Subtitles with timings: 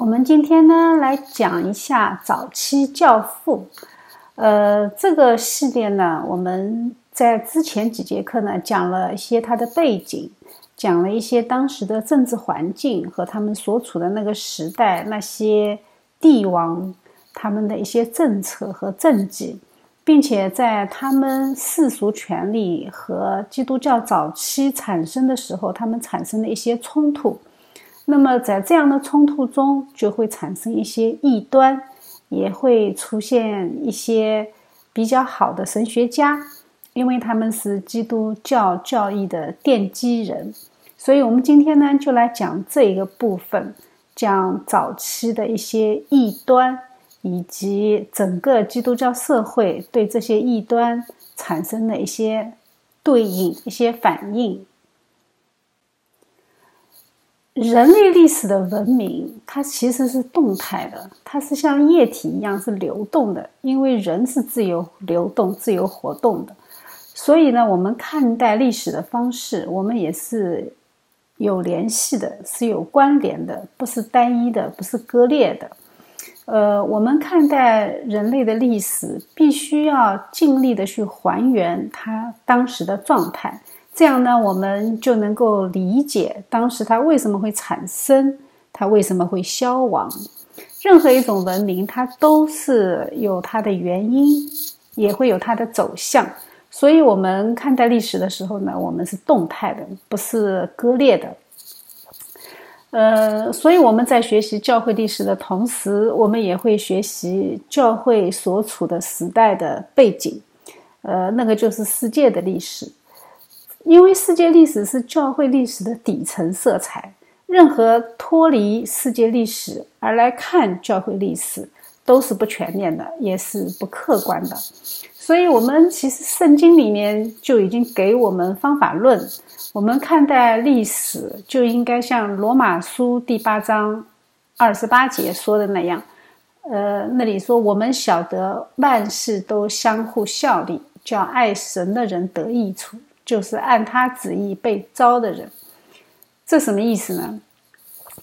[0.00, 3.66] 我们今天呢来讲一下早期教父。
[4.34, 10.30] 呃，这个系列呢，我们在之前几节课呢讲了一些他的背景，
[10.74, 15.78] 讲了一些当时的政治环境和他们所处的那个时代那些
[16.18, 16.94] 帝王
[17.34, 19.60] 他们的一些政策和政绩，
[20.02, 27.38] 并且在他们世俗权力和基督教早期产生的时候，他们产生的一些冲突。
[28.06, 31.80] 那么，在这样的冲突中，就会产生一些异端，
[32.28, 34.48] 也会出现一些
[34.92, 36.40] 比较好的神学家，
[36.92, 40.52] 因为他们是基督教教义的奠基人。
[40.98, 43.74] 所以，我们今天呢，就来讲这一个部分，
[44.16, 46.78] 讲早期的一些异端，
[47.22, 52.52] 以及整个基督教社会对这些异端产生的一些
[53.02, 54.66] 对应、一些反应。
[57.54, 63.50] 人类历史的文明，它其实是动态的，它是像液体一样是流动的。
[63.60, 66.54] 因为人是自由流动、自由活动的，
[67.12, 70.72] 所以呢，我们看待历史的方式，我们也是
[71.38, 75.70] 有联系的，是有关联的，不是单一的，不是割裂的。
[76.44, 83.60] 呃，我们看待人类的历史，必须要尽力的去还原它当时的状态。
[83.94, 88.38] 这样呢，我们就能够理解当时它为什么会产生，
[88.72, 90.10] 它为什么会消亡。
[90.80, 94.48] 任何一种文明，它都是有它的原因，
[94.94, 96.26] 也会有它的走向。
[96.70, 101.28] 所以，我们看待历史的时候呢，我们是动态的，不是割裂的。
[102.90, 110.40] 呃，所以我们在学习教会历史的同时，我们也会学习教会所处的时代的背景。
[111.02, 112.90] 呃，那个就是世界的历史。
[113.84, 117.12] 因为世界历史是教会历史的底层色彩，
[117.46, 121.68] 任何脱离世界历史而来看教会历史，
[122.04, 124.56] 都是不全面的，也是不客观的。
[125.12, 129.20] 所以，我们其实圣经里面就已经给我们方法论。
[129.72, 134.04] 我们看待历史，就应该像罗马书第八章
[134.56, 136.02] 二十八节说的那样，
[136.62, 142.96] 呃，那里说我们晓得万事都相互效力，叫爱神的人得益处。
[143.30, 145.48] 就是按他旨意被招的人，
[146.44, 147.40] 这什么意思呢？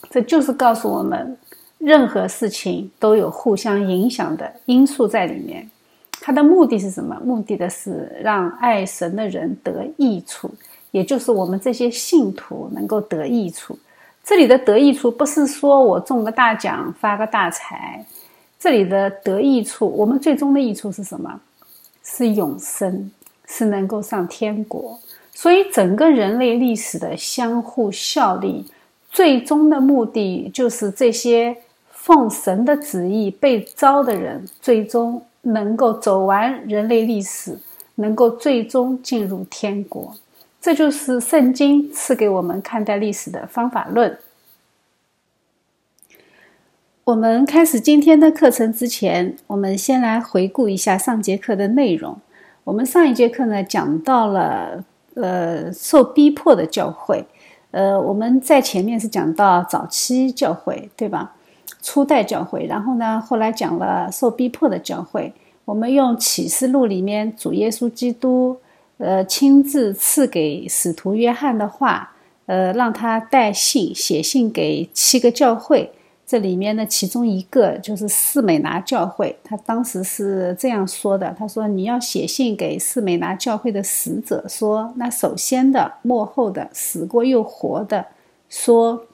[0.09, 1.38] 这就是告诉我们，
[1.78, 5.66] 任何事情都有互相影响的因素在里面。
[6.19, 7.18] 它的目的是什么？
[7.23, 10.51] 目的的是让爱神的人得益处，
[10.91, 13.79] 也就是我们这些信徒能够得益处。
[14.25, 18.06] 这里的得益处不是说我中个大奖发个大财，
[18.59, 21.39] 这里的得益处，我们最终的益处是什么？
[22.03, 23.09] 是永生。
[23.47, 25.00] 是能够上天国，
[25.34, 28.66] 所以整个人类历史的相互效力，
[29.09, 31.57] 最终的目的就是这些
[31.90, 37.57] 奉神的旨意被招的人，最终能够走完人类历史，
[37.96, 40.13] 能够最终进入天国。
[40.59, 44.18] 这就是圣经赐给我们看待历史的方法论。
[47.06, 52.19] 我们开始今天的课程之前，我们先来回顾一下上节课的内容。
[52.68, 54.84] 我们上一节课呢讲到了，
[55.14, 57.26] 呃，受逼迫的教会，
[57.72, 61.34] 呃，我们在前面是讲到早期教会，对吧？
[61.82, 65.34] 初代教会，然后呢，后来讲了受逼迫的教会。
[65.64, 68.58] 我们用启示录里面主耶稣基督，
[68.98, 72.16] 呃，亲自赐给使徒约翰的话，
[72.48, 75.94] 呃，让他带信写信给七个教会。
[76.28, 88.08] 这里面的，其中一个就是四美拿教会，他当时是这样说的：“他说，你要写信给四美拿教会的使者，说，那首先的、幕后的、死过又活的，
[88.50, 89.06] 说，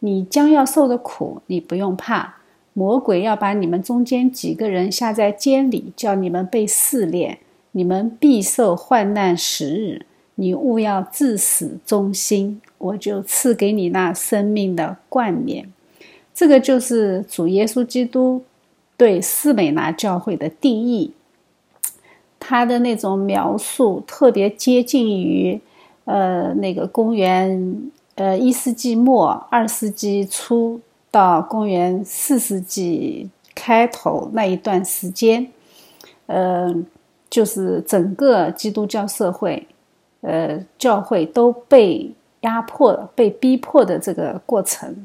[0.00, 2.38] 你将要受的苦，你不用怕。
[2.72, 7.38] 魔鬼要把你们中间几个人下在监里，叫你们被试炼，
[7.70, 10.06] 你们必受患难十日。
[10.34, 15.72] 你务要至死忠心，我就赐给你那生命的冠冕。”
[16.38, 18.44] 这个就是主耶稣基督
[18.96, 21.12] 对斯美拿教会的定义，
[22.38, 25.60] 他的那种描述特别接近于，
[26.04, 30.80] 呃，那个公元呃一世纪末二世纪初
[31.10, 35.44] 到公元四世纪开头那一段时间，
[36.26, 36.72] 呃，
[37.28, 39.66] 就是整个基督教社会，
[40.20, 42.12] 呃，教会都被
[42.42, 45.04] 压迫、被逼迫的这个过程。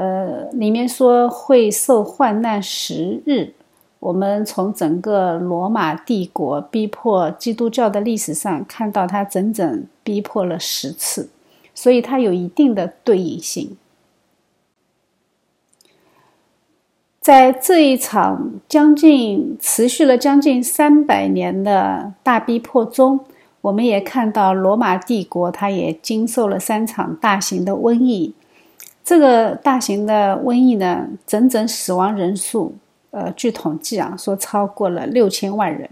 [0.00, 3.52] 呃，里面说会受患难十日。
[3.98, 11.28] 我们从整个罗马帝国逼迫基督教的历史上看到，他整整逼迫了十次，
[11.74, 13.76] 所以它有一定的对应性。
[17.20, 23.20] 在这一场将近持续了将近三百年的大逼迫中，
[23.60, 28.32] 我们也看到罗马帝国，它也经受了三场大型的瘟疫。
[29.10, 32.72] 这个大型的瘟疫呢，整整死亡人数，
[33.10, 35.90] 呃，据统计啊，说超过了六千万人。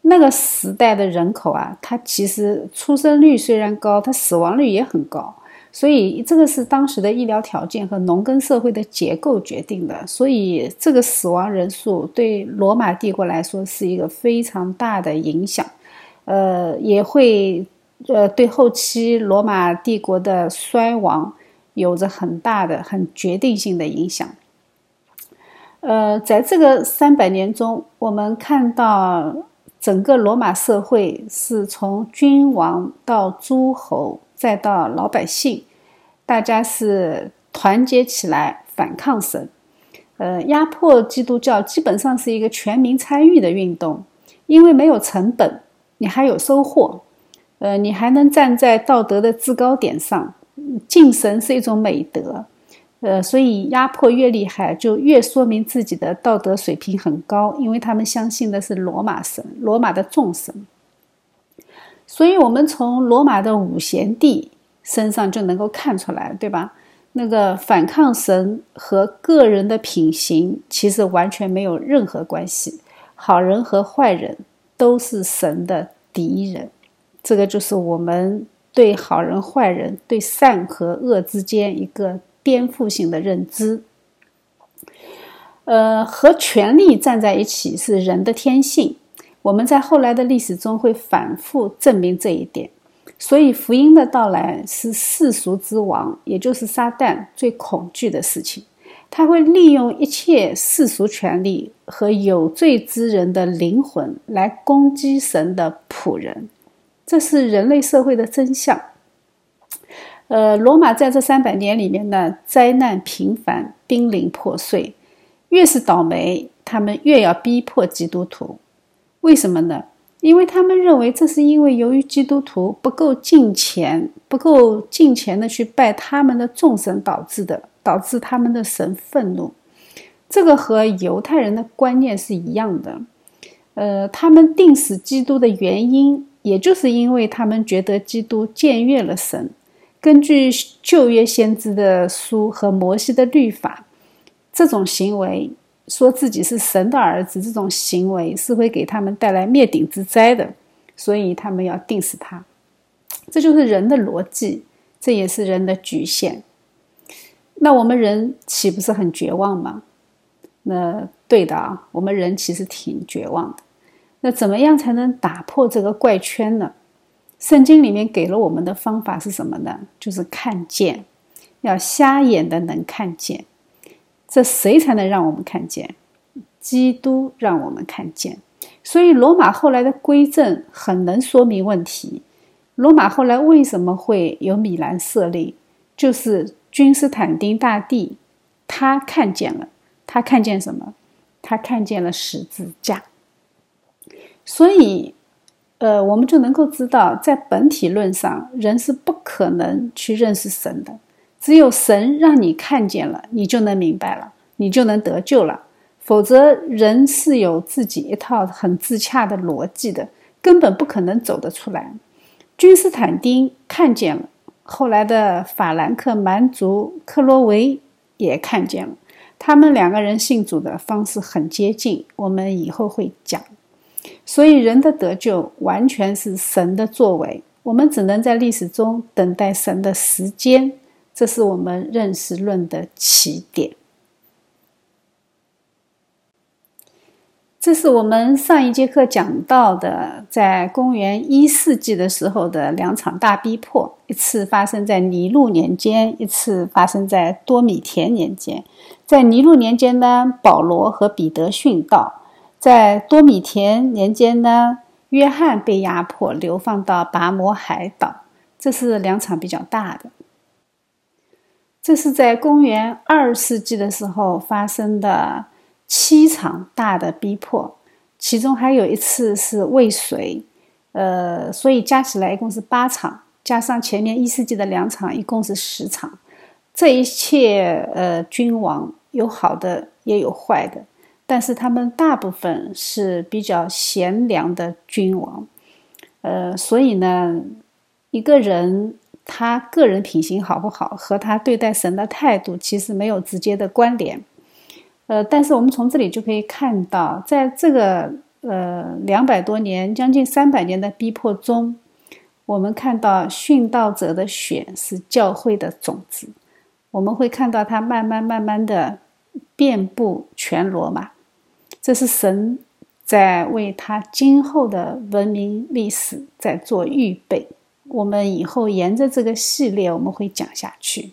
[0.00, 5.32] 那个时代的人口啊，它其实出生率虽然高，它死亡率也很高。
[5.70, 10.04] 所以这个是当时的医疗条件和农耕社会的结构决定的。
[10.04, 15.64] 所以这个死亡人数对罗马帝国来说是一个非常大的影响，
[16.24, 17.64] 呃，也会
[18.08, 21.32] 呃对后期罗马帝国的衰亡
[21.74, 24.28] 有着很大的、很决定性的影响。
[25.80, 29.34] 呃，在这个三百年中，我们看到
[29.80, 34.20] 整个罗马社会是从君王到诸侯。
[34.34, 35.62] 再到老百姓，
[36.26, 39.48] 大家是团结起来反抗神，
[40.16, 44.02] 呃，压迫基督教，基本上是一个全民参与的运动。
[44.46, 45.60] 因为没有成本，
[45.98, 47.02] 你还有收获，
[47.60, 50.34] 呃，你还能站在道德的制高点上，
[50.88, 52.44] 敬神是一种美德，
[53.00, 60.66] 呃，所以压迫越厉害，就越说明自己的道德水平很高，因为他们相信的是罗马神，罗马的众神。
[62.06, 64.50] 所以，我们从罗马的五贤帝
[64.82, 66.74] 身上就能够看出来，对吧？
[67.14, 72.80] 那个反抗神和个人的品行其实完全没有任何关系。
[73.14, 74.36] 好人和坏人
[74.76, 76.70] 都是神的敌人，
[77.22, 83.82] 这个就是我们对好人坏人、对善和恶之间一个颠覆性的认知。
[85.64, 88.96] 呃，和权力站在一起是人的天性。
[89.42, 92.70] 我们在后来的历史中会反复证明这一点，
[93.18, 98.64] 所以福音的到来是世俗之王，也就是撒旦最恐惧的事情。
[99.10, 106.48] 他会利用一切世俗权力和有罪之人的灵魂来攻击神的仆人，
[107.06, 108.80] 这是人类社会的真相。
[110.28, 114.94] 呃，罗马在这三百年里面呢，灾难频繁，濒临破碎，
[115.50, 118.58] 越是倒霉，他们越要逼迫基督徒。
[119.20, 119.84] 为什么呢？
[120.20, 129.52] 因为他们认为这是因为由于基督徒不够敬虔，不够敬虔的去拜他们的众神导致的，导致他们的神愤怒。
[130.30, 133.00] 这个和犹太人的观念是一样的。
[133.74, 139.50] 呃，他们定死基督的原因，也就是因为他们觉得基督僭越了神。
[140.00, 140.50] 根据
[140.82, 143.86] 旧约先知的书和摩西的律法，
[144.52, 145.50] 这种行为。
[145.88, 150.48] 说自己是神的儿子，这种行为是会给他们带来灭顶之灾的，
[150.96, 152.42] 所以他们要定死他。
[153.30, 154.62] 这就是人的逻辑，
[155.00, 156.44] 这也是人的局限。
[157.56, 159.82] 那我们人岂不是很绝望吗？
[160.62, 163.61] 那对的啊，我们人其实挺绝望的。
[164.22, 166.72] 那怎么样才能打破这个怪圈呢？
[167.38, 169.80] 圣经里面给了我们的方法是什么呢？
[170.00, 171.04] 就是看见，
[171.62, 173.44] 要瞎眼的能看见。
[174.28, 175.94] 这谁才能让我们看见？
[176.60, 178.38] 基督让我们看见。
[178.84, 182.22] 所以罗马后来的归正很能说明问题。
[182.76, 185.56] 罗马后来为什么会有米兰设立？
[185.96, 188.16] 就是君士坦丁大帝，
[188.66, 189.68] 他看见了，
[190.06, 190.94] 他看见什么？
[191.42, 193.02] 他看见了十字架。
[194.44, 195.14] 所以，
[195.78, 200.98] 呃，我们就能够知道，在本体论上，人是不可能去认识神的。
[201.40, 205.62] 只有神让你看见了，你就能明白了，你就能得救了。
[205.98, 210.08] 否则，人是有自己一套很自洽的逻辑的，
[210.40, 211.92] 根本不可能走得出来。
[212.58, 214.28] 君士坦丁看见了，
[214.62, 217.80] 后来的法兰克蛮族克罗维
[218.16, 218.94] 也看见了，
[219.38, 223.40] 他们两个人信主的方式很接近，我们以后会讲。
[224.24, 230.72] 所以，人的得救完全是神的作为，我们只能在历史中等待神的时间。
[231.14, 233.76] 这是我们认识论的起点。
[237.60, 248.64] 这是我们上一节课讲到的，在公元一世纪的时候的两场大逼迫，一次发生在尼禄年间，一次发生在多米田年间。
[249.06, 252.21] 在尼禄年间呢，保罗和彼得殉道；
[252.62, 254.78] 在多米田年间呢，
[255.08, 258.22] 约翰被压迫流放到拔摩海岛。
[258.56, 260.10] 这是两场比较大的。
[261.82, 265.46] 这是在公元二世纪的时候发生的
[265.88, 267.76] 七场大的逼迫，
[268.16, 270.44] 其中还有一次是未遂，
[270.92, 276.16] 呃，所以加起来一共是八场，加上前面一世纪的两场，一共是十场。
[276.72, 280.84] 这一切，呃，君王有好的也有坏的，
[281.26, 285.46] 但是他们大部分是比较贤良的君王。
[286.22, 287.42] 呃，所以呢，
[288.10, 294.22] 一个人他个人品行好不好，和他对待神的态度其实没有直接的关联。
[295.06, 298.12] 呃，但是我们从这里就可以看到，在这个
[298.42, 301.76] 呃两百多年、将近三百年的逼迫中，
[302.46, 306.28] 我们看到殉道者的血是教会的种子，
[306.92, 308.98] 我们会看到它慢慢慢慢的
[309.62, 311.10] 遍布全罗马，
[311.80, 312.58] 这是神。
[313.04, 317.46] 在为他今后的文明历史在做预备。
[317.88, 321.12] 我们以后沿着这个系列，我们会讲下去。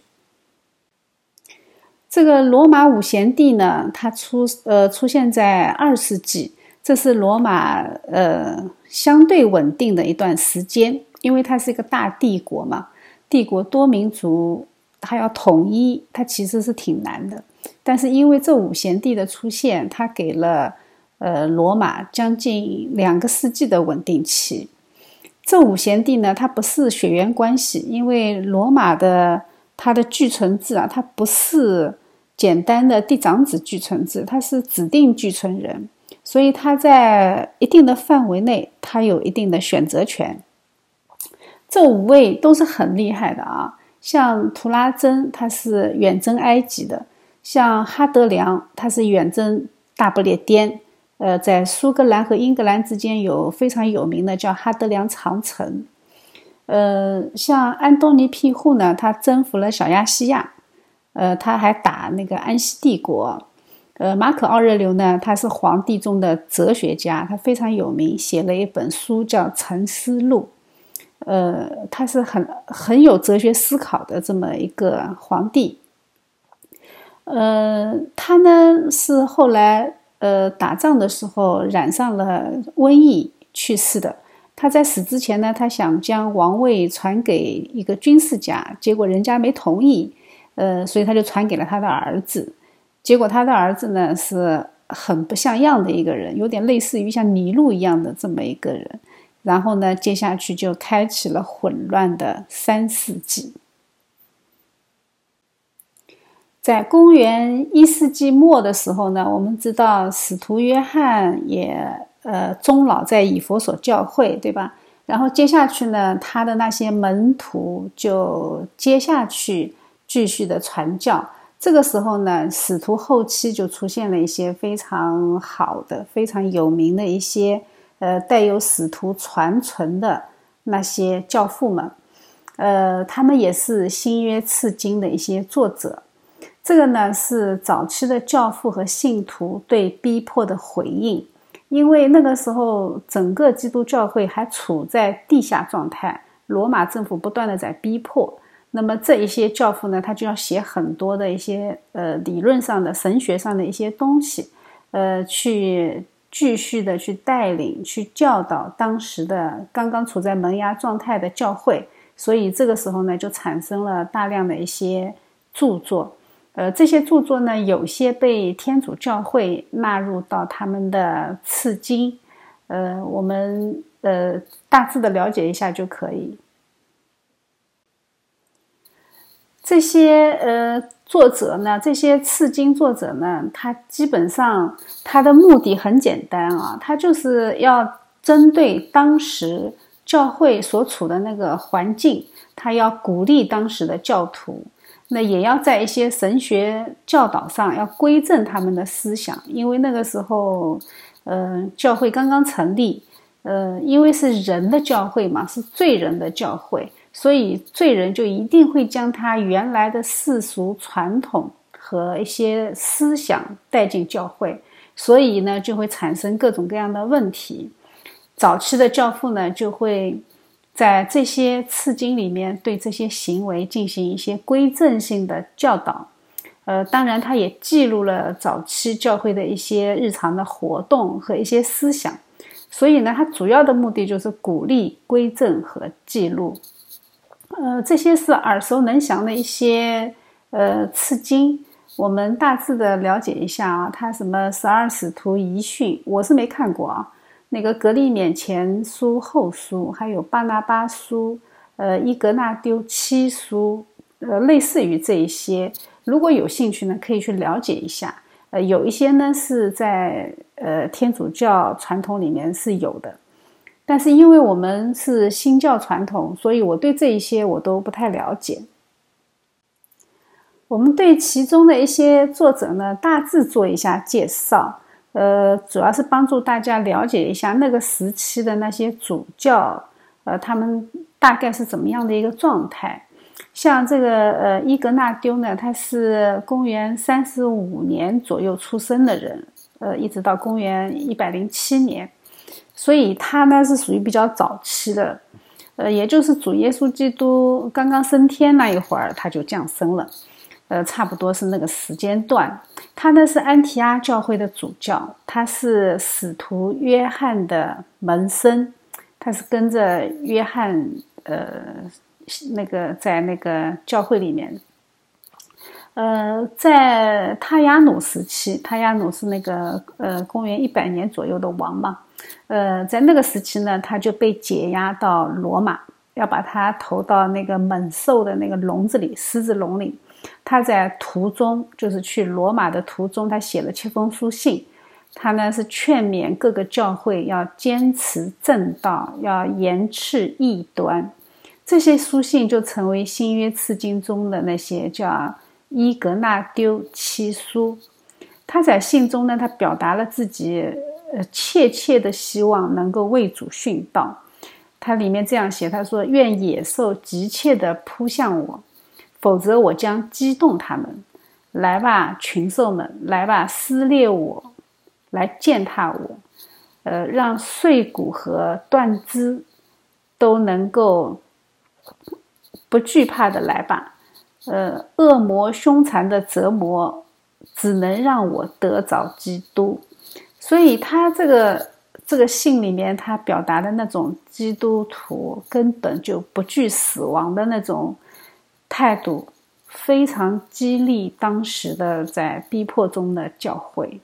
[2.10, 12.88] 这个罗马五贤帝呢，他出呃出现在二世纪，这是罗马呃相对稳定的一段时间，因为它是一个大帝国嘛，
[13.30, 14.66] 帝国多民族，
[15.02, 17.44] 它要统一，它其实是挺难的。
[17.84, 20.76] 但是因为这五贤帝的出现，他给了。
[21.22, 24.70] 呃，罗马将近两个世纪的稳定期，
[25.44, 29.42] 这五贤帝呢，他不是血缘关系，因为罗马的
[29.76, 31.94] 它的继承制啊，它不是
[32.38, 35.90] 简单的嫡长子继承制，它是指定继承人，
[36.24, 40.42] 所以他在一定的范围内，他有一定的选择权。
[41.68, 47.06] 这五位都是很厉害的啊，像图拉真，他是远征埃及的；
[47.44, 50.82] 像哈德良，他是远征大不列颠。
[51.18, 55.86] 呃，在苏格兰和英格兰之间有非常有名的叫哈德良长城。
[56.66, 60.54] 呃，像安东尼庇护呢，他征服了小亚细亚，
[61.14, 63.48] 呃，他还打那个安息帝国。
[63.96, 70.48] 呃，马可奥热留呢，他是皇帝中的哲学家，他非常有名，写了一本书叫《沉思录》。
[71.26, 75.80] 呃，他是很很有哲学思考的这么一个皇帝。
[77.30, 79.94] 呃，他呢是后来。
[80.20, 84.14] 呃，打仗的时候染上了瘟疫去世的。
[84.54, 90.14] 他在死之前呢，他想将王位传给一个军事家，结果人家没同意。
[90.56, 92.52] 呃，所以他就传给了他的儿子。
[93.02, 99.00] 结果他的儿子呢是很不像样的一个人，有点类似于像尼禄一样的这么一个人。
[99.44, 103.54] 然后呢，接下去就开启了混乱的三世纪。
[106.62, 111.82] 在公元一世纪末的时候呢，我们知道使徒约翰也
[112.24, 114.76] 呃终老在以佛所教会，对吧？
[115.06, 119.74] 然后接下去呢，他的那些门徒就接下去
[120.06, 121.28] 继续的传教。
[121.60, 127.62] 这个时候呢，使徒后期就出现了一些非常好的、非常有名的一些
[128.00, 130.22] 呃带有使徒传承的
[130.64, 131.90] 那些教父们，
[132.58, 136.04] 呃，他们也是新约次经的一些作者。
[136.70, 141.26] 这个呢是早期的教父和信徒对逼迫的回应，
[141.70, 148.32] 因为那个时候整个基督教会还处在地下状态，罗马政府不断的在逼迫，
[148.70, 154.52] 那么这一些教父呢，他就要写很多的一些呃理论上的神学上的一些东西，
[154.92, 165.16] 呃，去继续的去带领、去教导当时的刚刚处在萌芽状态的教会，所以这个时候呢，就产生了大量的一些
[165.52, 166.16] 著作。
[166.54, 172.20] 呃，这些著作呢，有些被天主教会纳入到他们的次经，
[172.68, 176.38] 呃，我们呃大致的了解一下就可以。
[179.64, 189.72] 这些呃作者呢，这些次经作者呢，他基本上他的目的很简单啊，他就是要针对当时
[190.04, 192.26] 教会所处的那个环境，
[192.56, 194.66] 他要鼓励当时的教徒。
[195.12, 200.80] 那也要在一些神学教导上要规正他们的思想，因为那个时候，
[201.24, 203.02] 呃，教会刚刚成立，
[203.42, 214.62] 呃，因为是人的教会嘛，是罪人的教会，所以罪人就一定会将他原来的世俗传统和一些思想带进教会，
[214.96, 217.72] 所以呢，就会产生各种各样的问题。
[218.36, 220.22] 早期的教父呢，就会。
[220.80, 226.08] 在这些次经里面，对这些行为进行一些规正性的教导，
[226.64, 232.18] 呃，当然，他也记录了早期教会的一些日常的活动和一些思想，
[232.72, 236.56] 所以呢，它主要的目的就是鼓励规正和记录。
[237.50, 240.16] 呃，这些是耳熟能详的一些
[240.52, 241.60] 呃次经，
[241.98, 247.12] 我们大致的了解一下啊，它什么十二使徒遗训，我是没看过啊。
[247.50, 251.40] 那个格利勉前书后书，还有巴拿巴书，
[251.78, 253.86] 呃，伊格纳丢七书，
[254.20, 255.72] 呃，类似于这一些。
[256.06, 258.22] 如果有兴趣呢，可以去了解一下。
[258.52, 263.16] 呃，有一些呢是在呃天主教传统里面是有的，
[263.86, 268.62] 但是因为我们是新教传统，所以我对这一些我都不太了解。
[270.68, 274.80] 我们对其中的一些作者呢，大致做一下介绍，
[275.12, 279.84] 呃，主要是帮助大家了解一下那个时期的那些主教，
[280.24, 280.88] 呃，他们
[281.18, 283.06] 大概是怎么样的一个状态。
[283.54, 289.48] 像这个呃伊格纳丢呢，他是公元三十五年左右出生的人，
[289.80, 292.10] 呃，一直到公元一百零七年，
[292.76, 295.20] 所以他呢是属于比较早期的，
[295.78, 300.08] 呃，也就是主耶稣基督刚刚升天那一会儿，他就降生了。
[300.70, 302.62] 呃，差不多是那个时间段。
[302.96, 308.72] 他呢是安提阿教会的主教，他是使徒约翰的门生，
[309.20, 310.90] 他是跟着约翰，
[311.24, 311.50] 呃，
[312.52, 314.60] 那个在那个教会里面。
[315.96, 322.00] 呃，在塔亚努时期，塔亚努是那个呃公元一百年左右的王嘛。
[322.48, 325.80] 呃，在那个时期呢，他就被解押到罗马，
[326.14, 329.98] 要把他投到那个猛兽的那个笼子里，狮子笼里。
[330.44, 334.66] 他在途中，就是去罗马的途中，他写了七封书信。
[335.16, 341.12] 他呢是劝勉各个教会要坚持正道，要严斥异端。
[341.66, 345.36] 这些书信就成为新约次经中的那些叫
[345.70, 347.78] 伊格纳丢七书。
[348.46, 350.64] 他在信中呢，他表达了自己
[351.14, 354.16] 呃切切的希望能够为主殉道。
[354.80, 358.64] 他里面这样写，他说：“愿野兽急切地扑向我。”
[359.22, 361.04] 否则，我将激动他们。
[361.52, 364.54] 来吧，群兽们，来吧，撕裂我，
[365.10, 366.18] 来践踏我。
[366.84, 369.44] 呃，让碎骨和断肢
[370.20, 371.20] 都能够
[372.70, 373.96] 不惧怕的来吧。
[374.46, 377.04] 呃，恶魔凶残的折磨
[377.56, 379.82] 只能让我得着基督。
[380.40, 381.70] 所以，他这个
[382.06, 387.96] 这个信里面，他表达的那种基督徒根本就不惧死亡的那种。
[388.70, 389.28] 态度
[389.68, 394.00] 非常激励当时的在逼迫中的教会。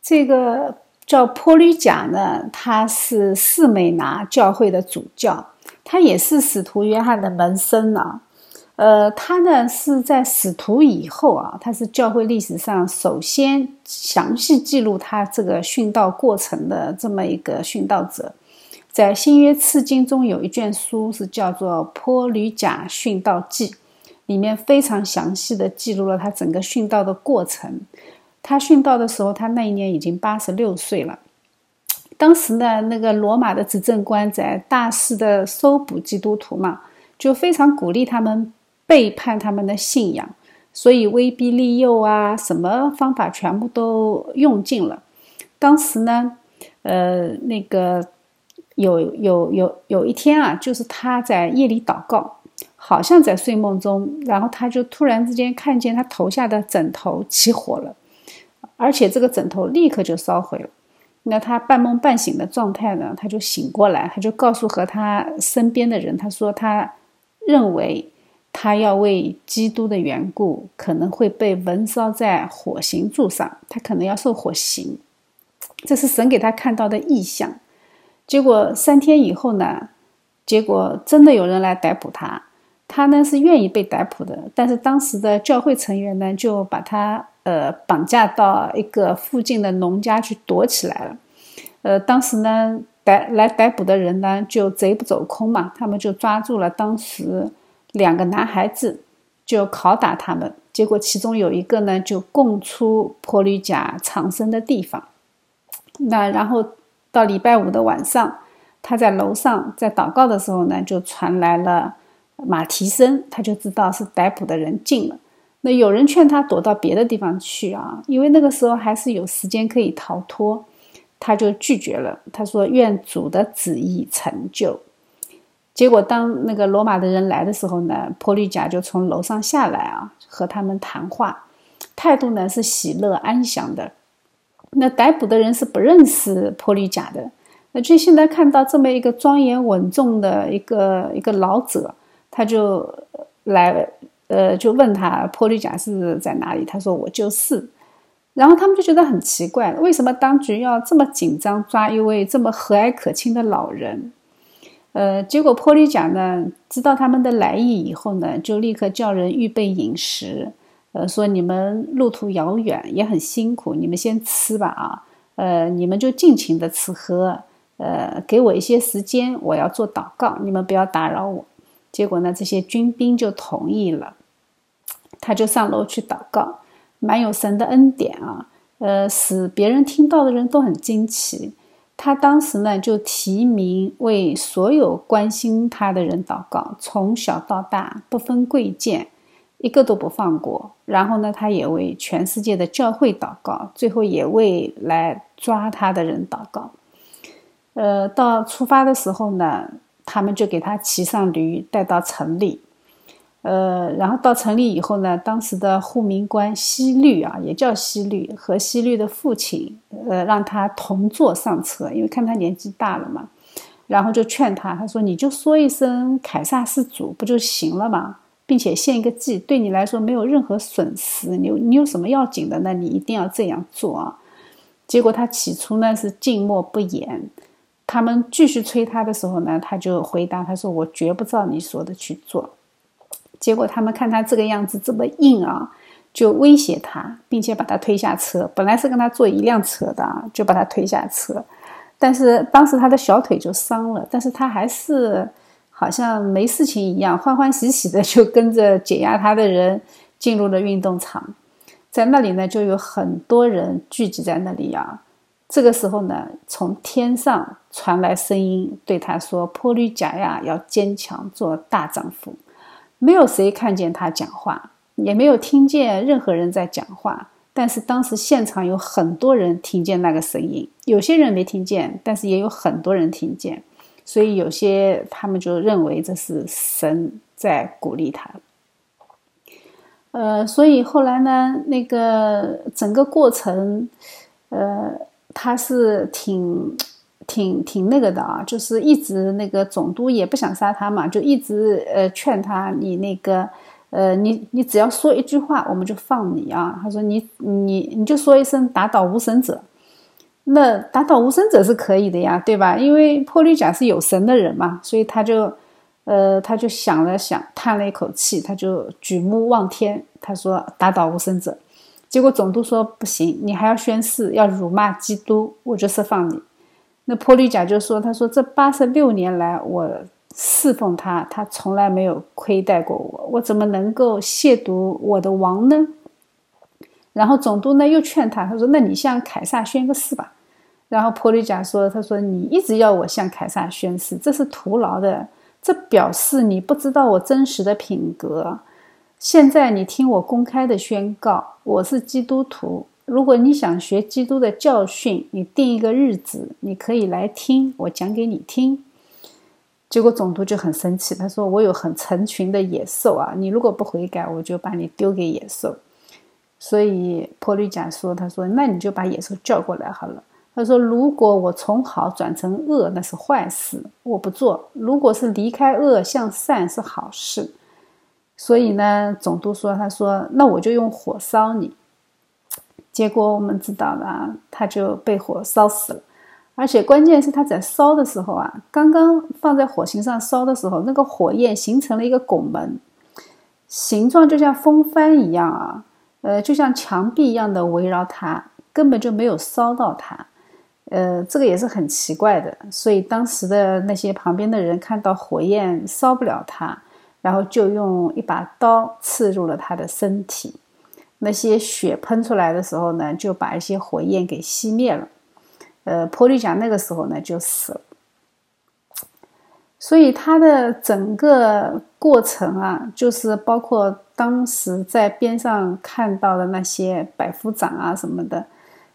[0.00, 5.50] 这个叫坡吕贾呢，他是士美拿教会的主教，
[5.84, 8.22] 他也是使徒约翰的门生啊。
[8.76, 18.34] 呃，他呢是在使徒以后啊，他是教会历史上首先详细记录他这个殉道过程的这么一个殉道者。
[18.92, 23.68] 在新约次经中有一卷书是叫做《坡吕贾殉道记》，
[24.26, 27.80] 里面非常详细的记录了他整个殉道的过程。
[28.42, 31.18] 他殉道的时候，他那一年已经八十六岁了。
[32.18, 36.82] 当时呢，那个罗马的执政官在大肆的搜捕基督徒嘛，
[37.18, 38.52] 就非常鼓励他们
[38.86, 40.28] 背叛他们的信仰，
[40.74, 45.02] 所以威逼利诱啊，什么方法全部都用尽了。
[45.58, 46.36] 当时呢，
[46.82, 48.06] 呃，那个。
[48.76, 52.38] 有有有有一天啊，就是他在夜里祷告，
[52.76, 57.94] 好像在睡梦中，然后他就突然之间看见他头下的枕头起火了，
[58.76, 60.68] 而且这个枕头立刻就烧毁了。
[61.24, 66.94] 那他半梦半醒的状态呢，他就醒过来，他就告诉和他身边的人，他说他
[67.46, 68.10] 认为
[68.52, 74.98] 他要为基督的缘故，可能会被焚烧在火刑柱上，他可能要受火刑，
[75.86, 77.54] 这是神给他看到的异象。
[78.32, 79.90] 结果三天以后呢？
[80.46, 82.44] 结果真的有人来逮捕他，
[82.88, 84.44] 他呢是愿意被逮捕的。
[84.54, 91.18] 但是当时的教会成员呢就把他呃绑架到一个附近的农家去躲起来了。
[91.82, 97.50] 呃，当时呢逮来逮捕的人呢就贼不走空嘛，他们就抓住了当时
[97.92, 99.02] 两个男孩子，
[99.44, 100.54] 就拷打他们。
[100.72, 105.08] 结果其中有一个呢就供出坡吕贾藏身的地方。
[105.98, 106.64] 那然后。
[107.12, 108.38] 到礼拜五的晚上，
[108.82, 111.94] 他在楼上在祷告的时候呢，就传来了
[112.36, 115.16] 马蹄声，他就知道是逮捕的人进了。
[115.60, 120.64] 那有人劝他躲到别的地方去啊，因为那个时候还是有时间可以逃脱，
[121.20, 122.18] 他就拒绝了。
[122.32, 124.80] 他说：“愿主的旨意成就。”
[125.72, 131.44] 结果当那个罗马的人来的时候呢，波利贾就从楼上下来啊，和他们谈话，
[131.94, 133.92] 态度呢是喜乐安详的。
[134.72, 137.30] 那逮捕的人是不认识坡吕贾的，
[137.72, 141.94] 那就现在看到这么一个庄严稳重的一个一个老者，
[142.30, 142.92] 他就
[143.44, 143.86] 来，
[144.28, 146.64] 呃，就问他坡吕贾是在哪里？
[146.64, 147.68] 他说我就是。
[148.34, 154.10] 然后他们就觉得很奇怪，为什么当局要这么紧张抓一位这么和蔼可亲的老人？
[154.92, 160.50] 呃，结果坡吕贾呢知道他们的来意以后呢，就立刻叫人预备饮食。
[160.92, 165.04] 呃，说你们路途遥远，也很辛苦，你们先吃吧啊，
[165.36, 167.42] 呃，你们就尽情的吃喝，
[167.78, 171.44] 呃，给我一些时间，我要做祷告，你们不要打扰我。
[171.90, 174.14] 结果呢，这些军兵就同意了，
[175.20, 176.60] 他就上楼去祷告，
[176.98, 181.52] 蛮有神的恩典啊，呃，使别人听到的人都很惊奇。
[181.96, 189.08] 他当时呢，就提名为所有关心他的人祷告，从小到大不分贵贱，
[189.62, 190.70] 一个都不放过。
[190.84, 196.70] 然后呢，他也为全世界的教会祷告，最后也为来抓他的人祷告。
[197.72, 199.66] 呃，到出发的时候呢，
[200.04, 202.60] 他们就给他骑上驴，带到城里。
[203.40, 213.28] 呃，然后到城里以后呢，当时的护民官西律啊，也叫西律，和西律的父亲，呃，让他同坐上车，因为看他年纪大了嘛，
[213.88, 221.36] 然后就劝他，他说：“你就说一声凯撒是主不就行了嘛，并且献一个祭，对你来说没有任何损失。
[221.36, 222.58] 你你有什么要紧的？
[222.60, 224.18] 那你一定要这样做啊。”
[224.86, 227.30] 结果他起初呢是静默不言，
[227.86, 232.50] 他们继续催他的时候呢，他就回答他说：“我绝不照你说的去做。”
[233.40, 235.72] 结果他们看他这个样子这么硬啊，
[236.12, 238.50] 就威胁他，并且把他推下车。
[238.54, 241.42] 本来是跟他坐一辆车的啊，就把他推下车。
[241.98, 245.26] 但是当时他的小腿就伤了，但是他还是
[245.82, 249.80] 好像没事情一样，欢欢喜喜的就跟着解压他的人
[250.16, 251.34] 进入了运动场。
[251.90, 255.02] 在那里呢，就有很多人聚集在那里啊。
[255.48, 262.36] 这个时候呢，从天上传来声音对他说：“波吕贾呀，要坚强，做大丈夫。”
[263.00, 267.30] 没有谁看见他讲话，也没有听见任何人在讲话。
[267.52, 273.64] 但是当时现场有很多人听见那个声音，有些人没听见，但是也有很多人听见。
[274.04, 278.30] 所以有些他们就认为这是神在鼓励他。
[280.12, 283.88] 呃，所以后来呢，那个整个过程，
[284.50, 284.92] 呃，
[285.34, 286.76] 他是挺。
[287.24, 293.48] 挺挺那个的啊，就是一直那个总督也不想杀他嘛，就一直呃劝他，你那个
[293.90, 296.80] 呃你你只要说一句话，我们就放你啊。
[296.82, 299.62] 他说你你你就说一声打倒无神者，
[300.44, 302.76] 那打倒无神者是可以的呀，对吧？
[302.76, 305.52] 因为破律甲是有神的人嘛，所以他就
[306.04, 311.56] 呃他就想了想，叹了一口气，他就举目望天，他说打倒无神者。
[312.08, 316.38] 结果总督说不行，你还要宣誓，要辱骂基督，我就释放你。
[317.06, 319.88] 那坡吕甲就说：“他说这八十六年来，我
[320.34, 325.86] 侍奉他，他从来没有亏待过我，我怎么能够亵渎我的王呢？”
[327.12, 330.32] 然后总督呢又劝他，他说：“那你向凯撒宣个誓吧。”
[330.88, 335.26] 然后坡吕甲说：“他说你一直要我向凯撒宣誓，这是徒劳的，
[335.60, 338.58] 这表示你不知道我真实的品格。
[339.18, 348.82] 现在你听我公开的宣告，我是基督徒。”如果你想学基督的教训，你定一个日子，你可以来听我讲给你听。
[349.90, 355.76] 结果总督就很生气，他说：“我有很成群的野兽啊，你如果不悔改，我就把你丢给野兽。”
[356.64, 360.22] 所以坡吕甲说：“他说那你就把野兽叫过来好了。”
[360.54, 367.52] 他说：“如果我从好转成恶，那是坏事，我不做；如果是离开恶向善，是好事。”
[368.38, 371.74] 所以呢，总督说：“他说那我就用火烧你。”
[372.92, 376.00] 结果我们知道了，他就被火烧死了，
[376.54, 382.78] 而且关键是他在烧的时候啊，刚刚放在火星上烧的时候，那个火焰形成了一个拱门，
[383.66, 385.82] 形状就像风帆一样啊，
[386.22, 390.26] 呃，就像墙壁一样的围绕他，根本就没有烧到他，
[390.90, 392.56] 呃，这个也是很奇怪的。
[392.70, 396.82] 所以当时的那些旁边的人看到火焰烧不了他，
[397.20, 400.56] 然后就用一把刀刺入了他的身体。
[401.18, 405.06] 那些血喷出来的时候呢，就把一些火焰给熄灭了。
[405.84, 407.80] 呃，坡吕甲那个时候呢就死了。
[409.78, 418.46] 所以他的整个过程啊，就是包括当时在边上看到的那些百夫长啊什么的，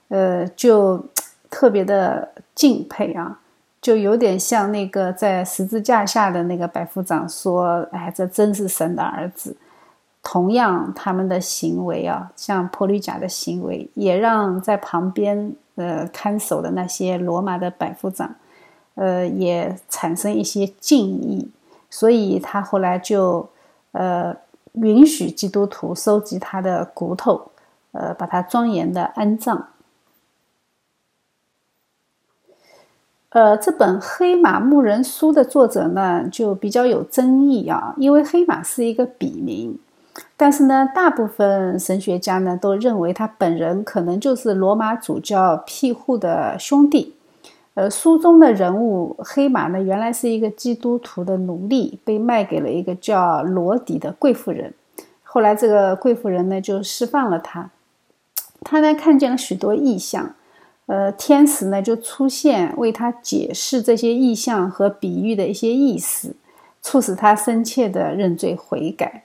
[0.08, 1.04] 呃，就
[1.50, 3.38] 特别的敬佩啊，
[3.82, 9.54] 就有点像那个在十字架下的那个百夫长说：“哎，这真是神的儿子。”
[10.24, 18.34] 同样，他们的行为啊，像坡吕甲的行为，也让在旁边呃看守的那些罗马的百夫长，
[18.96, 21.52] 呃，也产生一些敬意。
[21.90, 23.50] 所以他后来就
[23.92, 24.34] 呃
[24.82, 27.52] 允许基督徒收集他的骨头，
[27.92, 29.68] 呃，把他庄严的安葬。
[33.30, 39.78] 呃，这本《黑马牧人书》的作者呢，就比较有争议啊，因为黑马是一个笔名。
[40.36, 47.17] 但是呢，大部分神学家呢都认为他本人可能就是罗马主教庇护的兄弟。
[47.78, 54.74] 呃，书中的人物黑马呢，原来是一个基督徒的奴隶，被卖给了一个叫罗迪的贵妇人。
[55.22, 57.70] 后来这个贵妇人呢就释放了他，
[58.62, 60.34] 他呢看见了许多异象，
[60.88, 66.36] 呃，天使呢就出现为他解释这些异象和比喻的一些意思，
[66.82, 69.24] 促使他深切的认罪悔改。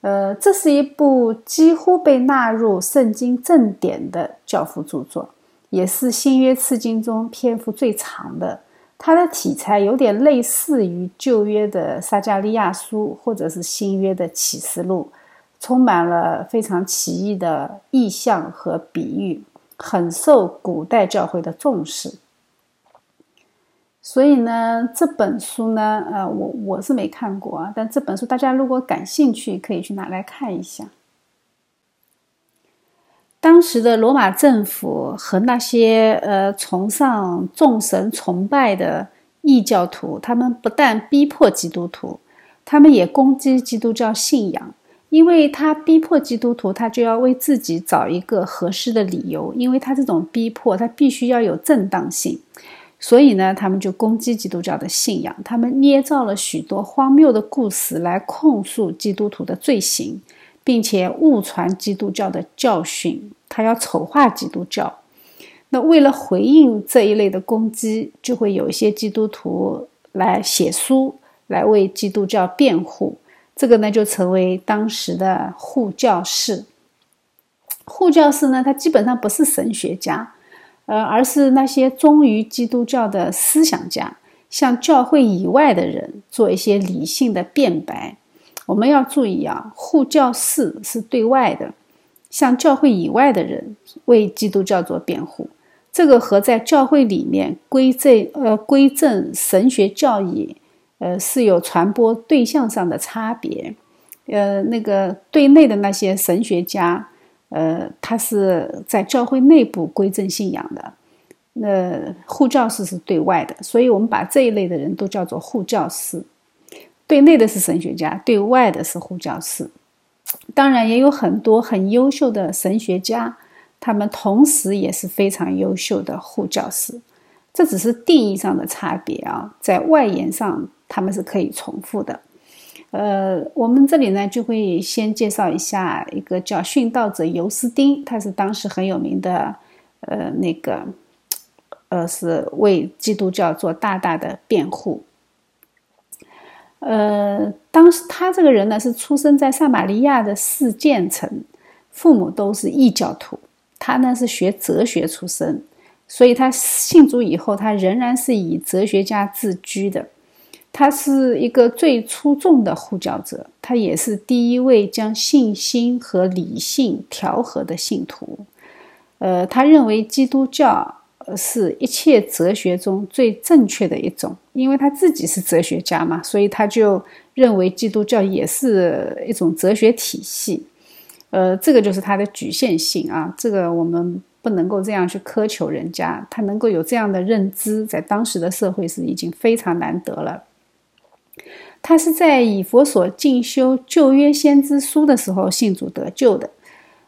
[0.00, 5.28] 呃，这是一部几乎被纳入圣经正典的教父著作。
[5.74, 8.60] 也是新约次经中篇幅最长的，
[8.96, 15.10] 它的题材有点类似于旧约的撒加利亚书，或者是新约的启示录，
[15.58, 19.42] 充满了非常奇异的意象和比喻，
[19.76, 22.14] 很受古代教会的重视。
[24.00, 30.84] 所以呢，这本书呢，呃，我我是没看过啊，但这本书大家如果感兴趣，可以去拿来看一下。
[33.44, 39.06] 当时的罗马政府和那些呃崇尚众神崇拜的
[39.42, 42.18] 异教徒，他们不但逼迫基督徒，
[42.64, 44.74] 他们也攻击基督教信仰。
[45.10, 49.52] 因为他逼迫基督徒，他就要为自己找一个合适的理由。
[49.52, 52.40] 因为他这种逼迫，他必须要有正当性，
[52.98, 55.36] 所以呢，他们就攻击基督教的信仰。
[55.44, 60.18] 他们捏造了许多荒谬的故事来控诉基督徒的罪行。
[60.64, 65.00] 并且误传基督教的教训，他要丑化基督教。
[65.68, 71.14] 那为了回应这一类的攻击，就会有一些基督徒来写书，
[71.48, 73.16] 来为基督教辩护。
[73.54, 76.64] 这个呢，就成为当时的护教士。
[77.84, 80.32] 护教士呢，他基本上不是神学家，
[80.86, 84.16] 呃，而是那些忠于基督教的思想家，
[84.48, 88.16] 向教会以外的人做一些理性的辩白。
[88.66, 91.72] 我们要注意啊，护教士是对外的，
[92.30, 95.48] 向教会以外的人为基督教做辩护。
[95.92, 100.56] 这个和在教会里面归正呃归正神学教义，
[100.98, 103.74] 呃是有传播对象上的差别。
[104.26, 107.06] 呃，那个对内的那些神学家，
[107.50, 110.92] 呃，他是在教会内部归正信仰的。
[111.52, 116.24] 那护教士是对外的，所以我们把这一类的人都叫做护教士。
[117.06, 119.70] 对内的是神学家，对外的是护教士。
[120.54, 123.36] 当然，也有很多很优秀的神学家，
[123.78, 127.00] 他们同时也是非常优秀的护教士。
[127.52, 132.18] 这只是定义上的差别啊，在外延上他们是可以重复的。
[132.90, 139.54] 呃，我们这里呢就会先介绍一下一个叫殉道者尤斯丁，他是当时很有名的，
[140.00, 140.84] 呃，那个，
[141.90, 145.04] 呃，是为基督教做大大的辩护。
[146.86, 151.42] 呃，当时他这个人呢是出生在撒玛利亚的四建城，
[151.90, 153.38] 父母都是异教徒。
[153.78, 155.62] 他呢是学哲学出身，
[156.06, 160.06] 所以他信主以后，他仍然是以哲学家自居的。
[160.72, 168.40] 他是一个最出众的护教者，他也是第一位将信心和理性调和的信徒。
[169.20, 170.96] 呃，他认为基督教。
[171.36, 177.02] 是一切哲学中最正确的一种，因为他自己是哲学家嘛，所以他就
[177.34, 180.66] 认为基督教也是一种哲学体系。
[181.30, 190.44] 呃，这个就是他的局限性啊，这个我们不能够这样去苛求人家，他能够有这样的认知，在当时的社会是已经非常难得了。
[191.82, 196.50] 他是在以佛所进修旧约先知书的时候信主得救的。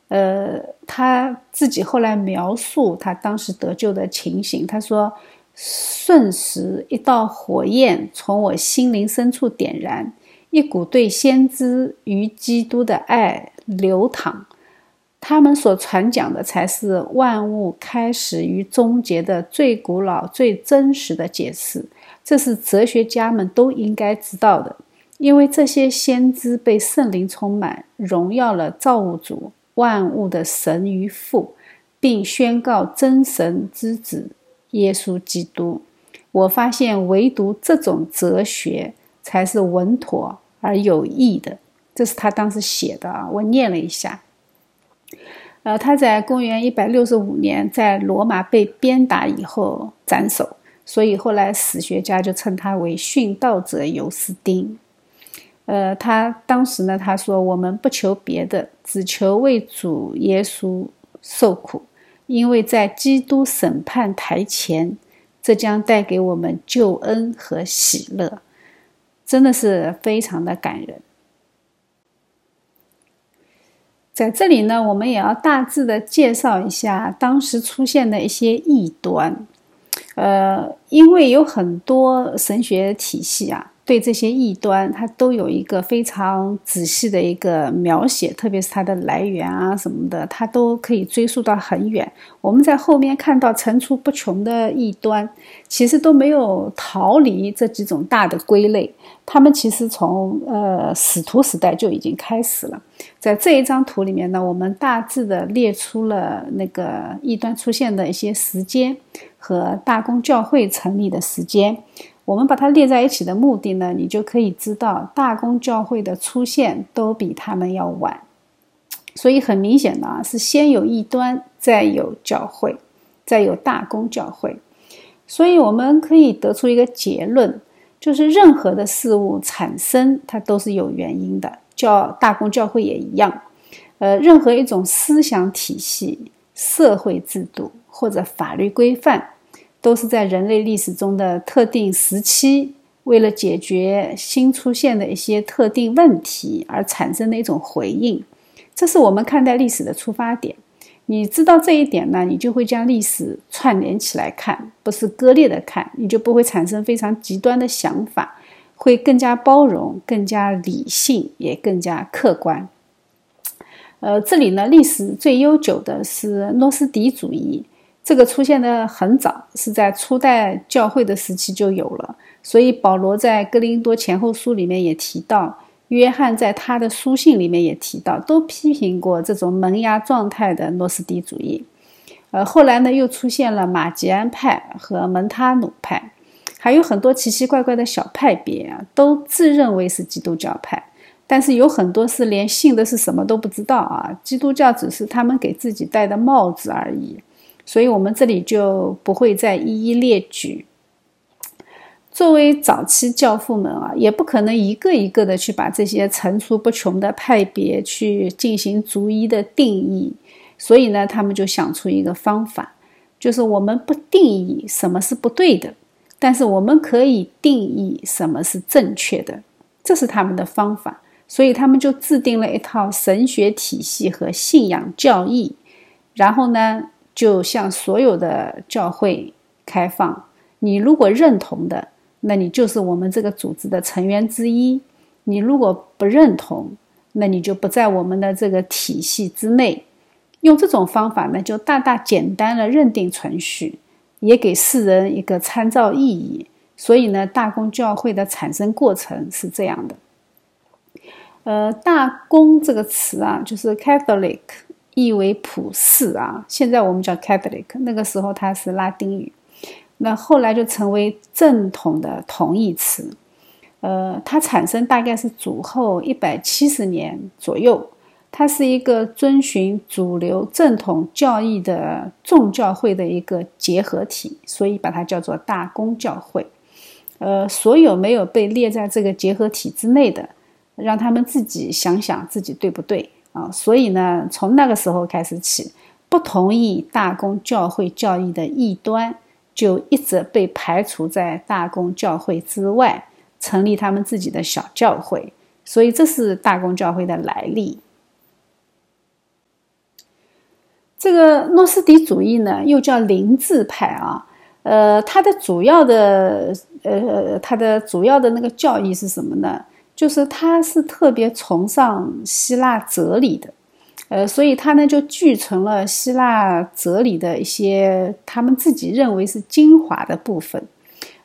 [0.09, 5.12] 呃，他自己后来描述他当时得救的情形，他说
[5.53, 10.12] ：“瞬时一道火焰从我心灵深处点燃，
[10.51, 14.47] 一股对先知与基督的爱流淌。
[15.21, 21.85] 他们所传讲的才是万物开始与终结的最古老、最真实的解释。
[22.23, 24.77] 这是哲学家们都应该知道的，
[25.19, 31.55] 因为这些先知被圣灵充满，荣耀了造物主。”万物的神与父，
[31.99, 34.31] 并宣告真神之子
[34.73, 35.81] 耶稣基督。
[36.33, 41.57] 我发现，唯独这种哲学才是稳妥而有益的。
[41.95, 44.21] 这是他当时写的啊，我念了一下。
[45.62, 54.79] 呃，他在公元一百六十五年在罗马被鞭打以后斩首，所以后来史学家就称他为殉道者尤斯丁。
[55.65, 60.87] 呃，他当时呢，他说：“我们不求别的，只求为主耶稣
[61.20, 61.83] 受苦，
[62.27, 64.96] 因为在基督审判台前，
[65.42, 68.40] 这将带给我们救恩和喜乐，
[69.27, 71.01] 真的是非常的感人。”
[74.14, 79.46] 在这里呢，我们也要大致的介绍一下当时出现的一些异端。
[80.14, 83.72] 呃，因为有很多神学体系啊。
[83.87, 92.11] 对这些异端，它都有一个非常仔细的一个描写，特别是它的来源啊什么的，它都可以追溯到很远。
[92.40, 95.29] 我们在后面看到层出不穷的异端，
[95.68, 98.92] 其实都没有逃离这几种大的归类。
[99.25, 102.83] 他们其实从呃使徒时代就已经开始了。
[103.20, 108.96] 在这一张图里面呢，我们大致的列出了那个异端出现的一些时间
[109.38, 111.79] 和大公教会成立的时间。
[112.27, 118.21] 我们把它列在一起的目的呢，你就可以知道大公教会的出现都比他们要晚，
[119.15, 122.77] 所以很明显的啊，是先有异端，再有教会，
[123.25, 124.57] 再有大公教会。
[125.29, 127.61] 所以我们可以得出一个结论，
[128.01, 133.33] 就是任何的事物产生，它都是有原因的，叫大公教会也一样。
[133.99, 139.31] 呃，任何一种思想体系、社会制度或者法律规范。
[139.87, 148.20] 都是在人类历史中的特定时期，为了解决新出现的一些特定问题而产生的一种回应。
[148.75, 150.57] 这是我们看待历史的出发点。
[151.05, 158.40] 你知道这一点呢，你就会将历史串联起来看，不是割裂的看，你就不会产生非常极端的想法，
[158.75, 162.68] 会更加包容、更加理性，也更加客观。
[164.01, 167.62] 呃，这里呢，历史最悠久的是诺斯底主义。
[168.07, 172.14] 这个出现的很早，是在初代教会的时期就有了。
[172.40, 181.64] 所以保罗在哥林多前后书里面也提到，约翰在他的书信里面也提到，都批评过这种萌芽状态的诺斯底主义。
[182.31, 186.12] 呃，后来呢，又出现了马吉安派和蒙他努派，
[186.61, 190.81] 还有很多奇奇怪怪的小派别啊，都自认为是基督教派，
[191.27, 197.19] 但是有很多是连信的是什么都不知道啊，基督教只是他们给自己戴的帽子而已。
[197.68, 200.64] 所以，我们这里就不会再一一列举。
[202.12, 210.14] 作为早期教父们啊，也不可能一个一个的去把这些层出不穷的派别去进行逐一的定义。
[210.57, 212.74] 所以呢，他们就想出一个方法，
[213.18, 215.74] 就是我们不定义什么是不对的，
[216.18, 219.42] 但是我们可以定义什么是正确的，
[219.83, 221.02] 这是他们的方法。
[221.29, 225.57] 所以，他们就制定了一套神学体系和信仰教义，
[226.14, 226.90] 然后呢。
[227.16, 229.33] 就向所有的教会
[229.64, 230.24] 开放，
[230.59, 231.88] 你如果认同的，
[232.20, 234.81] 那你就是我们这个组织的成员之一；
[235.24, 236.76] 你如果不认同，
[237.12, 239.83] 那你就不在我们的这个体系之内。
[240.42, 243.79] 用这种方法呢，就大大简单了认定程序，
[244.20, 246.46] 也给世人一个参照意义。
[246.76, 249.96] 所以呢，大公教会的产生过程是这样的。
[251.44, 254.40] 呃，大公这个词啊，就是 Catholic。
[254.97, 259.31] 意为普世啊，现在我们叫 Catholic，那个时候它是拉丁语，
[259.99, 263.15] 那后来就成为正统的同义词。
[263.81, 267.91] 呃，它产生大概是主后一百七十年左右，
[268.33, 276.47] 它是一个遵循主流正统教义的众教会的一个结合体，所以把它叫做大公教会。
[277.19, 280.27] 呃，所有没有被列在这个结合体之内的，
[280.75, 283.11] 让他们自己想想自己对不对。
[283.37, 285.70] 啊，所以呢，从那个时候开始起，
[286.09, 289.14] 不同意大公教会教义的异端，
[289.55, 295.35] 就一直被排除在大公教会之外，成立他们自己的小教会。
[295.66, 297.79] 所以这是大公教会的来历。
[300.99, 304.27] 这个诺斯底主义呢，又叫灵智派啊，
[304.62, 309.62] 呃，它的主要的呃，它的主要的那个教义是什么呢？
[309.97, 313.49] 就是他是特别崇尚希腊哲理的，
[314.11, 320.63] 呃，所以他呢就继承了希腊哲理的一些他们自己认为是精华的部分，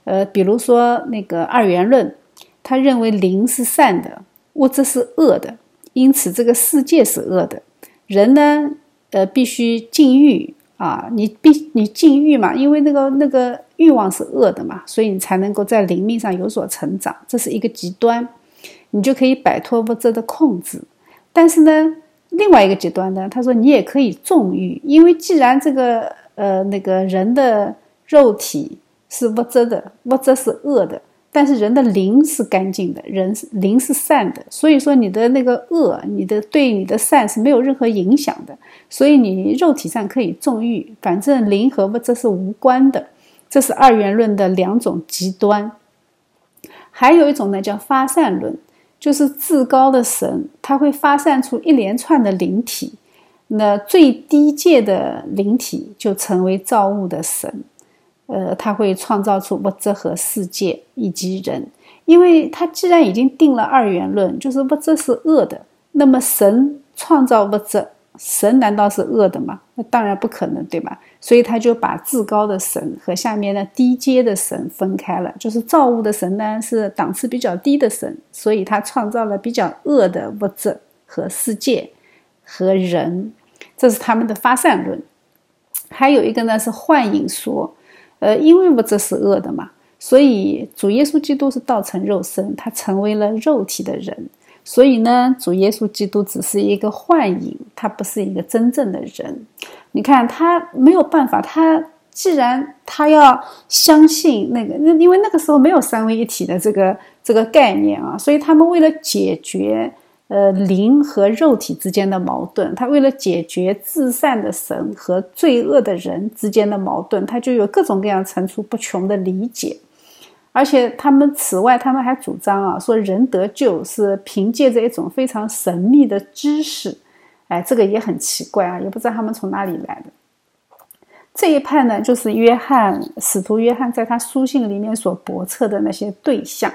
[0.05, 2.15] 呃，比如说那个二元论，
[2.63, 4.21] 他认为灵是善的，
[4.53, 5.57] 物质是恶的，
[5.91, 7.61] 因此这个世界是恶的，
[8.07, 8.71] 人呢，
[9.09, 18.25] 呃，必须禁欲啊，你必你禁欲嘛，因为那个那个欲望是恶的嘛，所以你才能够在灵命上有所成长，这是一个极端。
[18.91, 20.81] 你就可以摆脱物质的控制，
[21.33, 21.95] 但是呢，
[22.29, 27.73] 另外一个极端呢，他说你也可以纵欲，因为既然这个呃那个人的
[28.05, 28.77] 肉体
[29.09, 38.57] 是物质的，物质是恶的，但是人的灵是干净的，人灵是善的，所以说你的那个恶，你的对你的善是没有任何影响的，
[38.89, 43.07] 所以你肉体上可以纵欲，反正灵和物质是无关的，
[43.49, 45.71] 这是二元论的两种极端，
[46.89, 48.53] 还有一种呢叫发散论。
[49.01, 52.93] 就是至高的神，它会发散出一连串的灵体，
[53.47, 57.63] 那最低界的灵体就成为造物的神，
[58.27, 61.67] 呃，他会创造出物质和世界以及人，
[62.05, 65.59] 因为他既然已经定了二元论，就是物质是恶的，
[65.93, 67.85] 那么神创造物质。
[68.17, 69.61] 神难道是恶的吗？
[69.75, 70.99] 那当然不可能，对吧？
[71.21, 75.31] 所以他就把至高的神和下面的低阶的神分开了。
[75.39, 81.87] 就是造物的神呢，是档次比较低的神，所以他创造了比较恶的物质和世界
[82.43, 83.31] 和人，
[83.77, 84.99] 这是他们的发散论。
[85.89, 87.71] 还有一个呢是幻影说，
[88.19, 94.29] 呃，因为物质是恶的嘛，所以主耶稣基督是道成肉身，他成为了肉体的人。
[94.63, 99.45] 所以呢，主耶稣基督只是一个幻影，他不是一个真正的人。
[99.93, 109.91] 你看，他没有办法，他既然他要相信那个，那因为那个时候没有三位一体的这个这个概念啊，所以他们为了解决
[110.27, 119.77] 呃灵和肉体之间的矛盾，他为了解决至善的神和罪恶的人之间的矛盾，他就有各种各样层出不穷的理解。
[120.53, 126.97] 而且他们此外，他们还主张啊，说人得救是凭借着一种非常神秘的知识，
[127.51, 130.11] 哎，这个也很奇怪啊，也不知道他们从哪里来的。
[131.33, 136.71] 这一派呢，就是约翰使徒约翰在他书信里面所驳斥的那些对象。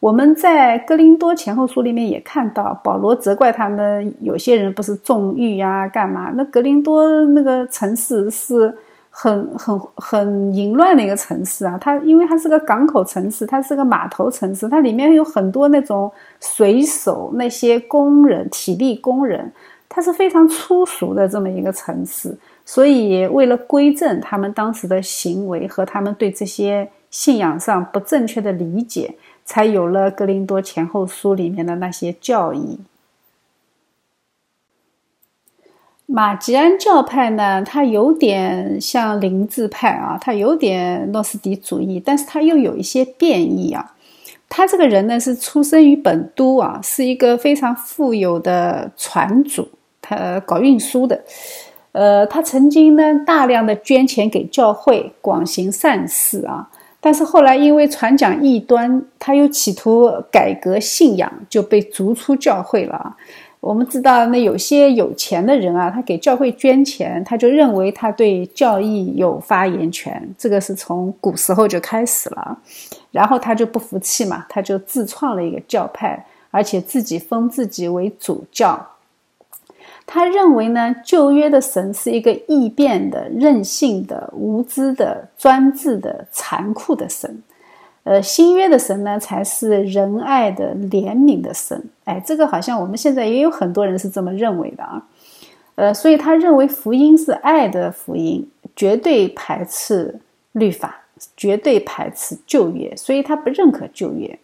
[0.00, 6.32] 我们在哥林多前后书里面也看到，保罗责怪他们有些人不是纵欲呀，干嘛？
[6.34, 8.76] 那格林多那个城市是。
[9.18, 19.50] 很很很淫乱的一个城市啊，它因为它是个港口城市，它是个码头城市，它里面有很多那种水手、那些工人、体力工人，
[19.88, 22.36] 它是非常粗俗的这么一个城市。
[22.64, 29.14] 所以，为了规正他们当时的行为和他们对这些信仰上不正确的理解，
[29.44, 32.80] 才有了《格林多前后书》里面的那些教义。
[36.06, 43.95] 马吉安教派呢，它有点像灵智派啊，它有点诺斯底主义，但是它又有一些变异啊。
[44.48, 49.68] 他这个人呢是出生于本都啊，是一个非常富有的船主，
[50.00, 51.22] 他搞运输的。
[51.92, 56.70] 呃，他曾经呢大量的捐钱给教会，广行善事啊。
[57.00, 63.16] 但是后来因为传讲异端，他又企图改革信仰，就被逐出教会了啊。
[63.60, 70.22] 我们知道，那有些有钱的人啊，他给教会捐钱，他就认为他对教义有发言权。
[70.38, 72.56] 这个是从古时候就开始了，
[73.10, 78.86] 然后他就不服气嘛，他就自创了一个教派，而且自己封自己为主教。
[80.06, 87.42] 他认为呢，旧约的神是一个易变的、任性的、无知的、专制的、残酷的神。
[88.06, 91.82] 呃，新约的神呢，才是仁爱的、怜悯的神。
[92.04, 95.02] 哎，这个好像我们现在也有很多人是这么认为的啊。
[95.74, 100.20] 呃，所以他认为福音是爱的福音，绝对排斥
[100.52, 101.02] 律法，
[101.36, 104.38] 绝对排斥旧约，所以他不认可旧约。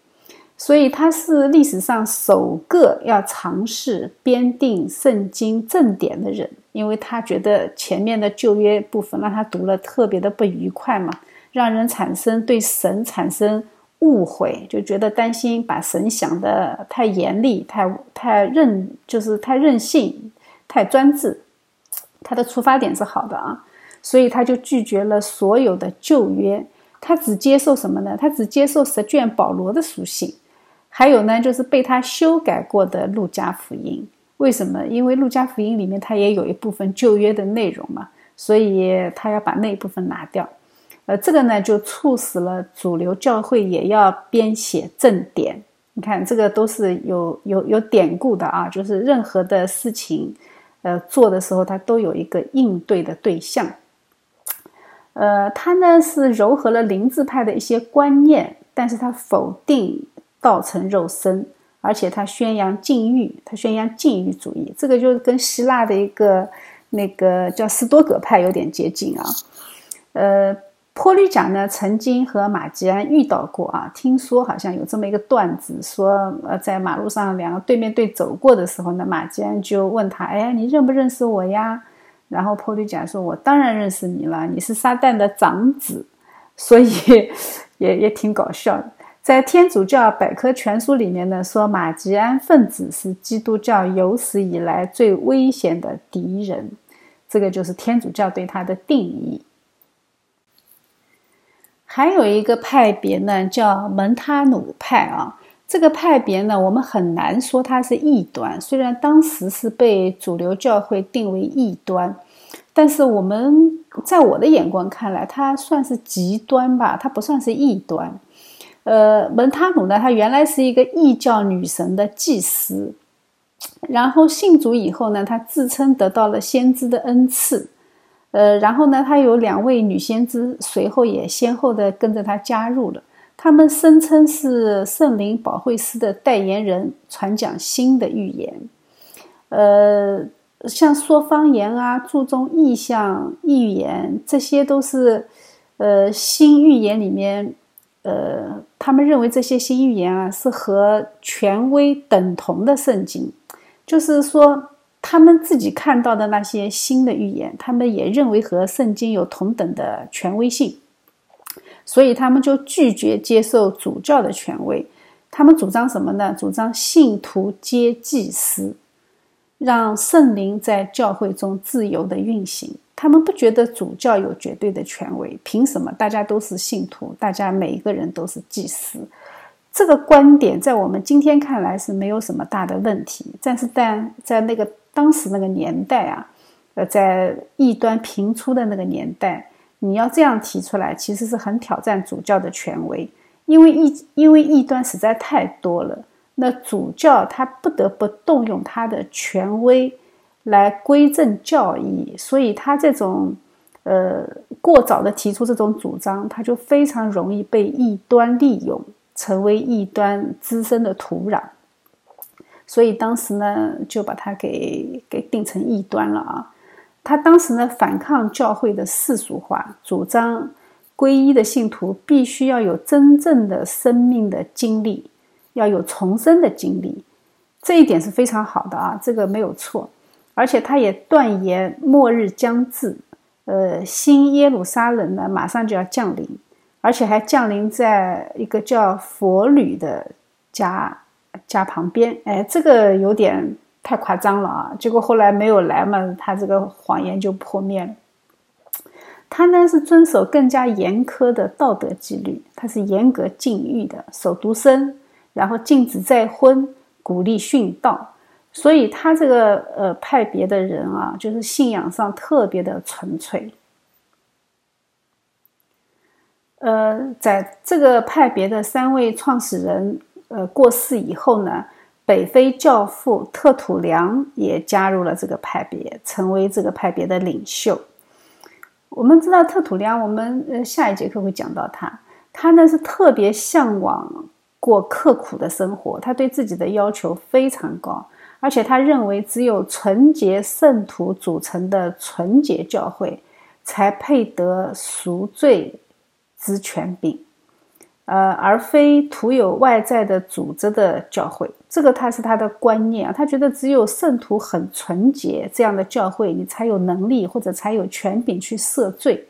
[0.57, 11.13] 所以他是历史上首个要尝试编定圣经正典的人，因为他觉得前面的旧约部分让他读了特别的不愉快嘛。
[11.53, 13.63] 让人产生对神产生
[14.01, 20.33] 误会，就觉得担心把神想的太严厉、太太任，就是太任性、
[20.67, 21.43] 太专制。
[22.25, 23.65] 他的出发点是好的啊，
[24.01, 26.65] 所以他就拒绝了所有的旧约，
[27.01, 28.17] 他只接受什么呢？
[28.17, 30.35] 他只接受十卷保罗的书信，
[30.89, 34.09] 还有呢，就是被他修改过的路加福音。
[34.39, 34.85] 为什么？
[34.87, 40.49] 因为路加福音里面他也有一部分旧约的内容嘛，所以他要把那一部分拿掉。
[41.07, 45.61] 呃，这个呢，就促使了主流教会也要编写正典。
[45.95, 50.35] 你看，这个都是有有有典故的啊，就是任何的事情，
[50.83, 53.69] 呃，做的时候，它都有一个应对的对象。
[55.15, 60.07] 呃，他呢是糅合了灵智派的一些观念，但是他否定
[60.41, 61.45] 道成肉身，
[61.81, 64.73] 而且他宣扬禁欲，他宣扬禁欲主义。
[64.79, 66.49] 这个就跟希腊的一个
[66.91, 69.25] 那个叫斯多葛派有点接近啊，
[70.13, 70.57] 呃。
[70.95, 73.91] 坡吕贾呢，曾经和马吉安遇到过啊。
[73.95, 81.83] 听说好像有这么一个段子，说呃，在马路上两个对面对走过的时候呢，马吉安就问他：“哎，你认不认识我呀？”
[82.29, 86.07] 然后波吕贾说：“我当然认识你了，你是撒旦的长子。”
[86.57, 86.91] 所以
[87.79, 88.91] 也也挺搞笑的。
[89.23, 96.71] 在天主教百科全书里面呢，说马吉安分子是基督教有史以来最危险的敌人。
[97.29, 99.43] 这个就是天主教对他的定义。
[101.95, 105.39] 还有一个派别呢，叫蒙塔努派啊。
[105.69, 108.59] 这个派别呢，我们很难说它是异端。
[108.59, 112.17] 虽然当时是被主流教会定为异端，
[112.73, 118.19] 但是我们在我的眼光看来，它算是极端吧，它不算是异端。
[118.85, 122.95] 呃，门塔努呢，他原来是一个异教女神的祭司，
[123.83, 127.69] 然后信主以后呢，他自称得到了先知的恩赐。
[128.33, 133.03] 呃，然后呢，他有两位女先知随后也先后的跟着他加入了。
[133.37, 138.55] 他们声称是圣灵保惠师的代言人，传讲新的预言。
[139.49, 140.25] 呃，
[140.67, 145.27] 像说方言啊，注重意象预言，这些都是
[145.79, 147.55] 呃新预言里面，
[148.03, 153.33] 呃，他们认为这些新预言啊是和权威等同的圣经，
[153.85, 154.71] 就是说
[155.03, 160.79] 他们自己看到的那些新的预言，他们也认为和圣经有同等的权威性。
[161.85, 164.87] 所以他们就拒绝接受主教的权威，
[165.31, 166.35] 他们主张什么呢？
[166.39, 168.75] 主张信徒皆祭司，
[169.59, 172.73] 让圣灵在教会中自由的运行。
[172.95, 179.01] 他们不觉得主教有绝对的权威，凭什么大家都是信徒，大家每一个人都是祭司？
[179.73, 186.27] 这个观点在我们今天看来是没有什么大的问题，但是但在那个当时那个年代啊，
[186.75, 189.49] 呃，在异端频出的那个年代。
[189.85, 193.11] 你要这样提出来，其实是很挑战主教的权威，
[193.47, 195.99] 因为异因为异端实在太多了，
[196.37, 199.93] 那主教他不得不动用他的权威
[200.45, 203.35] 来规正教义，所以他这种
[203.83, 204.25] 呃
[204.61, 208.81] 过早的提出这种主张，他就非常容易被异端利用，
[209.17, 211.43] 成为异端滋生的土壤，
[212.73, 216.51] 所以当时呢就把他给给定成异端了啊。
[217.05, 220.51] 他当时呢，反抗教会的世俗化，主张
[220.97, 225.11] 皈依的信徒必须要有真正的生命的经历，
[225.53, 227.05] 要有重生的经历，
[227.61, 229.91] 这一点是非常好的啊，这个没有错。
[230.33, 232.97] 而且他也断言末日将至，
[233.45, 236.27] 呃，新耶路撒冷呢马上就要降临，
[236.81, 240.13] 而且还降临在一个叫佛吕的
[240.51, 241.02] 家
[241.47, 242.17] 家旁边。
[242.25, 243.57] 哎，这个有点。
[243.85, 244.73] 太夸张了啊！
[244.79, 247.93] 结果后来没有来嘛，他这个谎言就破灭了。
[249.29, 254.97] 他呢是遵守更加严苛的道德纪律，他是严格禁欲的，守独身，
[255.33, 256.73] 然后禁止再婚，
[257.03, 258.15] 鼓励殉道。
[258.53, 263.53] 所以他这个呃派别的人啊，就是信仰上特别的纯粹。
[266.61, 269.99] 呃，在这个派别的三位创始人
[270.33, 271.65] 呃过世以后呢。
[272.05, 277.81] 北非教父特土良也加入了这个派别，成为这个派别的领袖。
[278.89, 282.01] 我们知道特土良，我们呃下一节课会讲到他。
[282.33, 284.13] 他呢是特别向往
[284.59, 288.05] 过刻苦的生活，他对自己的要求非常高，
[288.41, 293.23] 而且他认为只有纯洁圣徒组成的纯洁教会，
[293.63, 295.73] 才配得赎罪
[296.37, 297.25] 之权柄。
[298.13, 303.11] 呃，而非徒有外在的组织的教会，这个他是他的观念啊。
[303.11, 309.27] 他觉得只有圣徒很纯洁这样的教会，你才有能力或者才有权柄去赦罪。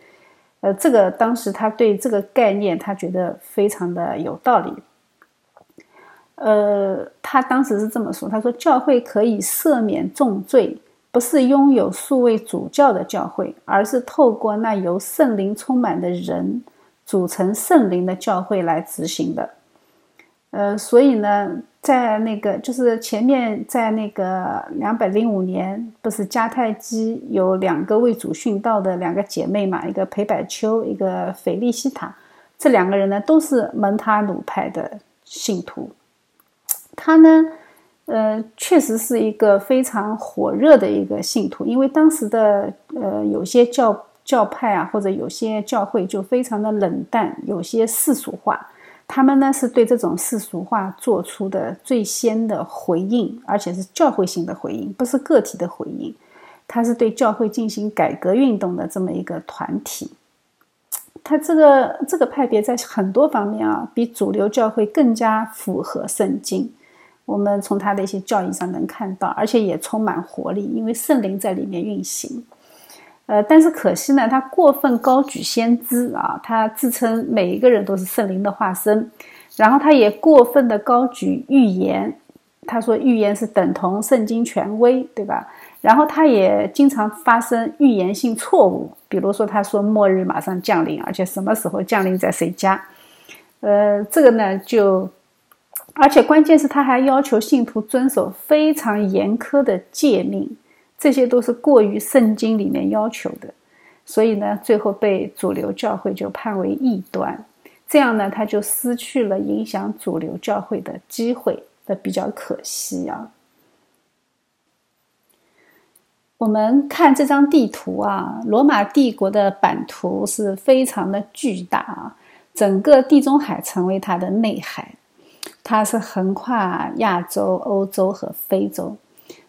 [0.63, 4.73] 呃，这个当时他对这个概念，他觉得非常的有道理。
[6.35, 10.77] 呃，他当时是这么说：他说，教会可以赦免重罪，
[11.13, 16.65] 不是拥有数位主教的教会，而是透过那由圣灵充满的人。
[17.05, 19.51] 组成圣灵的教会来执行的，
[20.51, 32.15] 呃，所以呢，在那个就是前面在那个两百零五年，不是迦太基有两个为主殉道的两个姐妹嘛，一个裴百秋，一个斐利西塔，
[32.57, 35.91] 这两个人呢都是蒙塔努派的信徒。
[36.97, 37.45] 他呢，
[38.07, 44.07] 呃，确实是一个非常火热的一个信徒，因为当时的呃有些教。
[44.25, 48.69] 教派啊，或者有些教会就非常的冷淡，有些世俗化。
[49.09, 56.15] 他们呢是对这种世俗化做出的最先的回应，而且是教会性的回应，不是个体的回应。
[56.67, 60.11] 他是对教会进行改革运动的这么一个团体。
[61.23, 66.73] 他这个这个派别在很多方面啊，比主流教会更加符合圣经。
[67.27, 72.43] 我们从他的一些教义上能看到，而且也充满活力，因为圣灵在里面运行。
[73.27, 79.11] 呃，但是可惜呢，他过分高举先知啊，他自称每一个人都是圣灵的化身，
[79.57, 82.15] 然后他也过分的高举预言，
[82.67, 85.47] 他说预言是等同圣经权威，对吧？
[85.81, 92.81] 然后他也经常发生预言性错误，比如说他说末日马上降临，而且什么时候降临在谁家，
[93.61, 95.09] 呃，这个呢就
[95.95, 100.57] 而且关键是他还要求信徒遵守非常严苛的诫命，
[101.03, 103.53] 这些都是过于圣经里面要求的，
[104.07, 107.45] 所以呢，最后被主流教会就判为异端，
[107.89, 113.33] 这样呢，他就失去了影响主流教会的机会，那比较可惜啊。
[116.39, 122.17] 我们看这张地图啊，罗马帝国的版图是非常的巨大啊，
[122.55, 124.95] 整个地中海成为它的内海，
[125.65, 128.97] 它是横跨亚洲、欧洲和非洲，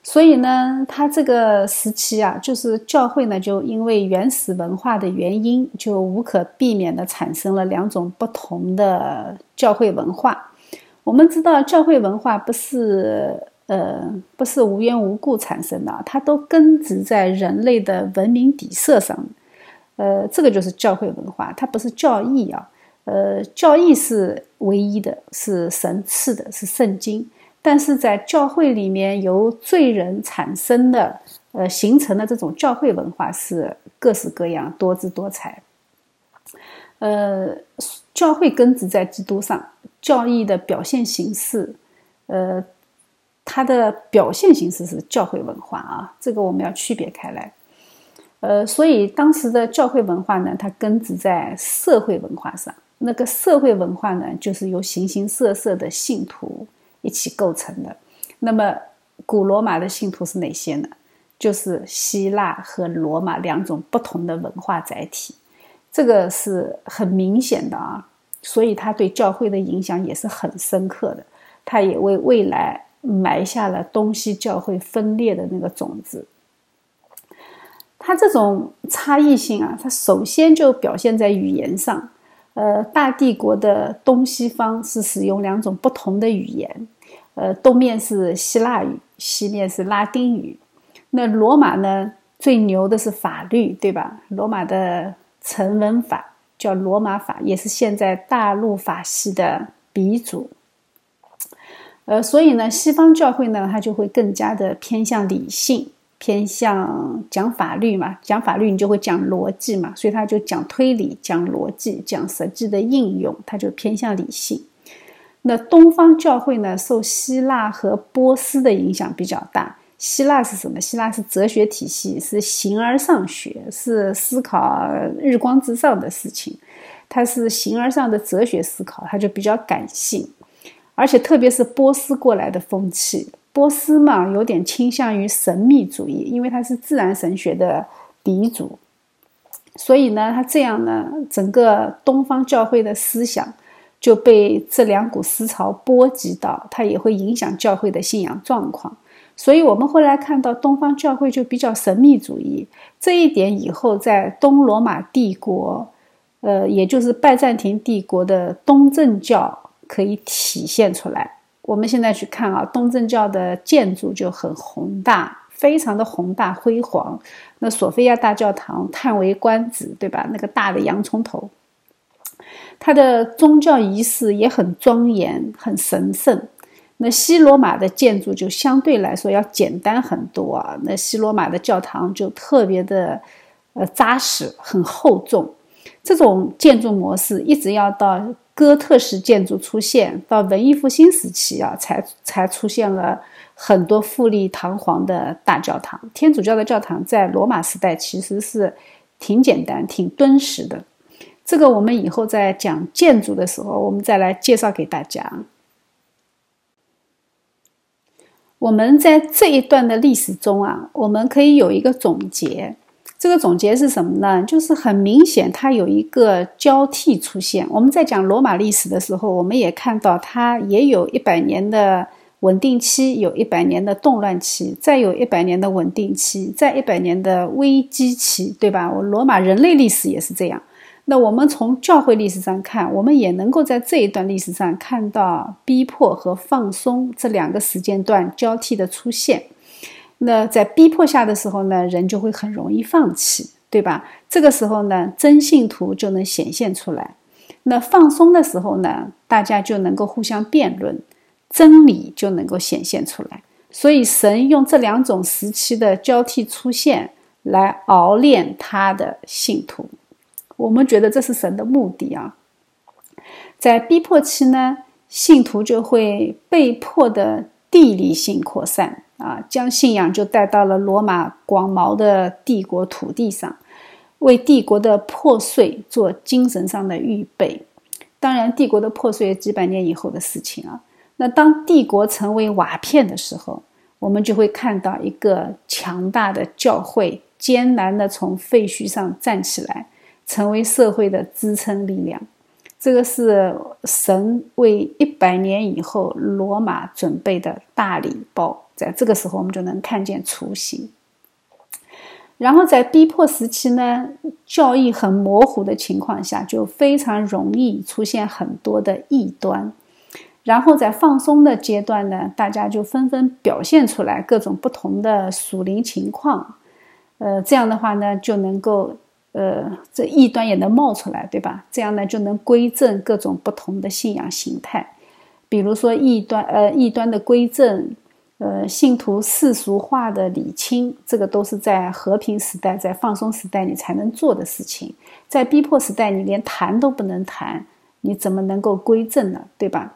[0.03, 10.51] 所以呢，它这个时期啊，就是教会呢，就因为原始文化的原因，就无可避免的产生了两种不同的教会文化。
[11.03, 13.41] 我们知道，教会文化不是。
[13.67, 19.17] 呃，不是无缘无故产生的，它都根植在人类的文明底色上。
[19.95, 22.69] 呃，这个就是教会文化，它不是教义啊。
[23.05, 27.25] 呃，教义是唯一的，是神赐的，是圣经。
[27.64, 31.20] 但是在教会里面，由罪人产生的，
[31.53, 35.64] 呃，形成的这种教会文化是各式各样、多姿多彩。
[36.99, 37.57] 呃，
[38.14, 41.74] 教会根植在基督上，教义的表现形式，
[42.28, 42.64] 呃。
[43.45, 47.51] 它的表现形式是教会文化啊，这个我们要区别开来。
[48.39, 52.74] 呃，所以当时的教会文化呢，它根植在社会文化上。
[52.99, 56.66] 那个社会文化呢，就是由形形色色的信徒
[57.03, 57.95] 一起构成的。
[58.39, 58.75] 那么，
[59.27, 60.89] 古罗马的信徒是哪些呢？
[61.37, 65.35] 就是希腊和罗马两种不同的文化载体，
[65.91, 68.07] 这个是很明显的啊。
[68.41, 71.23] 所以，它对教会的影响也是很深刻的。
[71.63, 72.85] 它也为未来。
[73.05, 76.25] 埋下了东西教会分裂的那个种子。
[77.99, 82.11] 它这种差异性啊，它首先就表现在语言上。
[82.53, 86.87] 呃，大帝国的东西方是使用两种不同的语言，
[87.33, 90.59] 呃，东面是希腊语，西面是拉丁语。
[91.09, 94.21] 那罗马呢，最牛的是法律，对吧？
[94.29, 100.49] 罗马的成文法叫罗马法，也是现在大陆法系的鼻祖。
[102.05, 105.89] 呃，所以呢，西方教会呢，它就会更加的偏向理性，
[106.24, 114.63] 偏向讲法律嘛，讲法律你就会讲逻辑嘛，所以他就讲推理、讲逻辑、讲实际的应用，他就偏向理性。
[115.41, 119.76] 那东方教会呢，受希腊和波斯的影响比较大。
[119.97, 120.80] 希腊是什么？
[120.80, 126.57] 希腊是哲学体系，是形而上学，是思考日光之上的事情，
[127.09, 130.26] 它是形而上的哲学思考，它就比较感性。
[130.95, 137.85] 而且特别是波斯过来的风气，波斯嘛有点倾向于神秘主义，因为它是自然神学的
[138.21, 138.77] 鼻祖，
[139.75, 143.53] 所以呢，它这样呢，整个东方教会的思想
[144.01, 148.97] 就被这两股思潮波及到，它也会影响教会的信仰状况。
[149.37, 152.67] 所以我们后来看到东方教会就比较神秘主义，
[152.99, 155.87] 这一点以后在东罗马帝国，
[156.41, 159.59] 呃，也就是拜占庭帝国的东正教。
[159.85, 161.29] 可以体现出来。
[161.64, 167.18] 我们现在去看啊，东正教的建筑就很宏大，非常的宏大辉煌。
[167.59, 170.28] 那索菲亚大教堂叹为观止，对吧？
[170.30, 171.49] 那个大的洋葱头，
[172.78, 176.47] 它的宗教仪式也很庄严、很神圣。
[176.97, 180.78] 那西罗马的建筑就相对来说要简单很多啊。
[180.84, 183.22] 那西罗马的教堂就特别的
[183.72, 185.49] 呃扎实、很厚重。
[186.03, 188.22] 这种建筑模式一直要到。
[188.55, 193.19] 哥特式建筑出现到文艺复兴时期啊，才才出现了
[193.55, 195.99] 很多富丽堂皇的大教堂。
[196.13, 198.75] 天主教的教堂在罗马时代其实是
[199.17, 200.83] 挺简单、挺敦实的。
[201.43, 205.43] 这个我们以后在讲建筑的时候，我们再来介绍给大家。
[208.59, 212.75] 我们在这一段的历史中啊，我们可以有一个总结。
[213.24, 214.43] 这个总结是什么呢？
[214.43, 217.65] 就是很明显，它有一个交替出现。
[217.69, 222.05] 我们在讲罗马历史的时候，我们也看到它也有一百年的
[222.41, 228.91] 稳定期，有一百年的动乱期，再有一百年的稳定期，再一百年的危机期，对吧？
[228.93, 230.61] 我罗马人类历史也是这样。
[231.05, 239.43] 那我们从教会历史上看，我们也能够在这一段历史上看到逼迫和放松这两个时间段交替的出现。
[240.26, 244.05] 那在逼迫下的时候呢，人就会很容易放弃，对吧？
[244.30, 247.15] 这个时候呢，真信徒就能显现出来。
[247.63, 251.01] 那放松的时候呢，大家就能够互相辩论，
[251.49, 253.43] 真理就能够显现出来。
[253.69, 257.11] 所以，神用这两种时期的交替出现
[257.41, 259.89] 来熬炼他的信徒。
[260.55, 262.36] 我们觉得这是神的目的啊。
[263.57, 264.78] 在逼迫期呢，
[265.09, 273.55] 信徒就会被迫的地理性扩散啊，将信仰就带到了罗马广袤的帝国土地上，
[274.20, 277.66] 为帝国的破碎做精神上的预备。
[278.20, 280.82] 当然，帝国的破碎几百年以后的事情啊。
[281.18, 283.61] 那当帝国成为瓦片的时候，
[283.99, 289.88] 我们就会看到一个强大的教会艰难的从废墟上站起来，
[290.26, 292.20] 成为社会的支撑力量。
[292.80, 300.89] 这个是神为一百年以后罗马准备的大礼包，在这个时候我们就能看见雏形。
[302.38, 304.09] 然后在逼迫时期呢，
[304.45, 309.71] 教义很模糊的情况下，就非常容易出现很多的异端。
[310.43, 316.55] 然后在放松的阶段呢，大家就纷纷表现出来各种不同的属灵情况，
[317.19, 318.97] 呃，这样的话呢，就能够。
[319.36, 321.65] 呃，这异端也能冒出来，对吧？
[321.71, 324.88] 这样呢，就能归正各种不同的信仰形态。
[325.49, 327.95] 比如说异端，呃，异端的归正，
[328.39, 334.93] 呃，信徒世俗化的理清，这个都是在和平时代、在放松时代你才能做的事情。
[335.29, 337.65] 在逼迫时代，你连谈都不能谈，
[338.01, 339.41] 你怎么能够归正呢？
[339.57, 339.93] 对吧？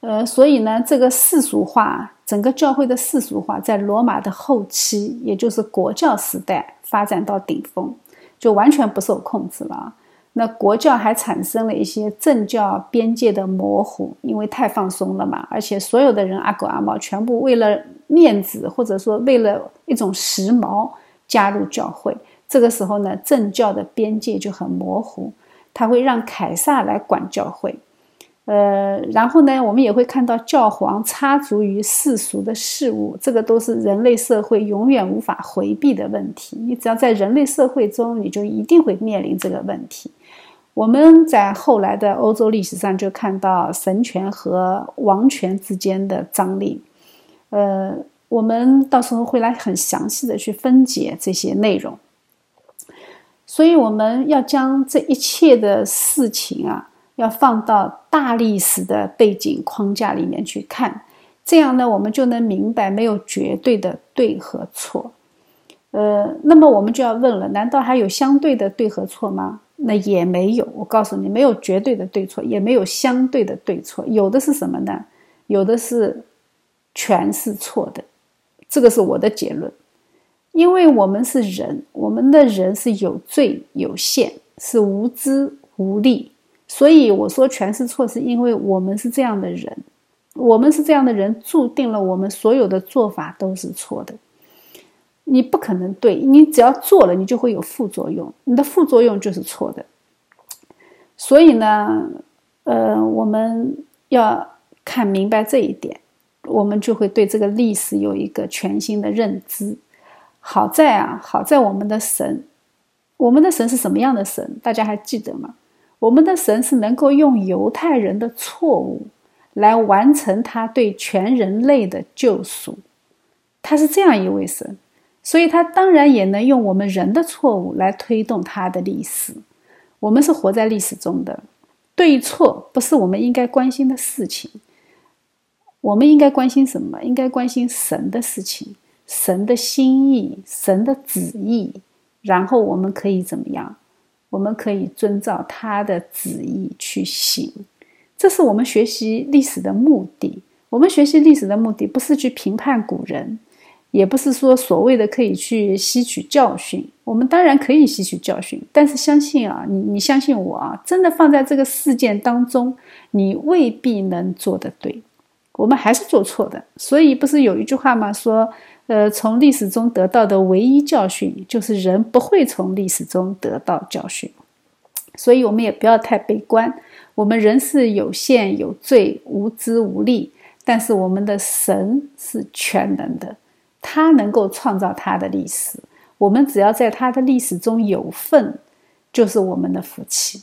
[0.00, 6.74] 呃，所以呢，这个世俗化，整个教会的世俗化，在罗马的后期，也就是国教时代。
[6.88, 7.94] 发展到顶峰，
[8.38, 9.92] 就完全不受控制了。
[10.38, 15.44] 那国教还产生了一些政教边界的模糊，因为太放松了嘛。
[15.50, 17.76] 而且所有的人阿狗阿猫，全部为了
[18.06, 20.88] 面子，或者说为了一种时髦
[21.26, 22.16] 加入教会。
[22.48, 25.32] 这个时候呢，政教的边界就很模糊，
[25.74, 27.74] 他会让凯撒来管教会。
[28.44, 36.56] 呃，然后呢，我们也会看到教皇插足于世俗的事物，这个都是人类社会永远无法回避的问题。
[36.56, 40.12] 你只要在人类社会中，你就一定会面临这个问题。
[40.78, 46.80] 我们在后来的欧洲历史上就看到神权和王权之间的张力。
[47.50, 47.92] 呃，
[48.28, 51.98] 我们到时候会来很详细的去分解这些内容。
[53.44, 56.90] 所以我们要将这一切的事情啊。
[57.16, 61.00] 要放到大历史的背景框架里面去看，
[61.44, 65.10] 这样呢，我们就能明白没有绝对的对和错。
[65.90, 69.62] 呃，那么我们就要问了：难道还有相对的对和错吗？
[69.80, 70.68] 那也没有。
[70.74, 74.04] 我告诉你，没有绝对的对错，也没有相对的对错。
[74.06, 75.04] 有的是什么呢？
[75.46, 76.24] 有的是
[76.94, 78.04] 全是错的。
[78.68, 79.72] 这个是我的结论。
[80.52, 86.32] 因为我们是人，我们的人是有罪有限，是无知无力。
[86.66, 89.76] 所以我说全是错，是因为我们是这样的人，
[90.34, 94.12] 我们是这样的人，注定了我们所有的做法都是错的。
[95.30, 99.84] 你不可能对，你只要做了，你就会有副作用，你的副作用就是错的。
[101.16, 102.08] 所以呢，
[102.64, 103.76] 呃，我们
[104.08, 104.48] 要
[104.84, 106.00] 看明白这一点，
[106.44, 109.76] 我们就会对这个历史有一个全新的认知。
[110.40, 112.44] 好在啊，好在我们的神，
[113.16, 114.58] 我们的神是什么样的神？
[114.62, 115.56] 大家还记得吗？
[115.98, 119.08] 我们的神是能够用犹太人的错误
[119.54, 122.78] 来完成他对全人类的救赎，
[123.60, 124.78] 他是这样一位神，
[125.28, 129.34] 所以他当然也能用我们人的错误来推动他的历史。
[130.00, 131.42] 我们是活在历史中的，
[131.94, 134.50] 对错不是我们应该关心的事情。
[135.82, 137.02] 我们应该关心什么？
[137.02, 138.74] 应该关心神的事情，
[139.06, 141.74] 神的心意，神的旨意，
[142.22, 143.76] 然后我们可以怎么样？
[144.30, 147.52] 我们可以遵照他的旨意去行，
[148.16, 150.42] 这是我们学习历史的目的。
[150.70, 153.38] 我们学习历史的目的不是去评判古人，
[153.90, 156.88] 也不是说所谓的可以去吸取教训。
[157.04, 162.76] 我们当然可以吸取教训，但是相信啊，你你相信我啊，真的放在这个事件当中，
[163.12, 165.02] 你未必能做得对。
[165.52, 166.62] 我们还是做错的。
[166.76, 168.12] 所以不是有一句话吗？
[168.12, 168.48] 说。
[168.88, 174.30] 呃，从历史中得到的唯一教训就是人不会从历史中得到教训，
[175.14, 176.72] 所以我们也不要太悲观。
[177.14, 180.32] 我们人是有限、有罪、无知、无力，
[180.64, 183.36] 但是我们的神是全能的，
[183.80, 185.78] 他能够创造他的历史。
[186.18, 188.58] 我们只要在他的历史中有份，
[189.12, 190.42] 就是我们的福气。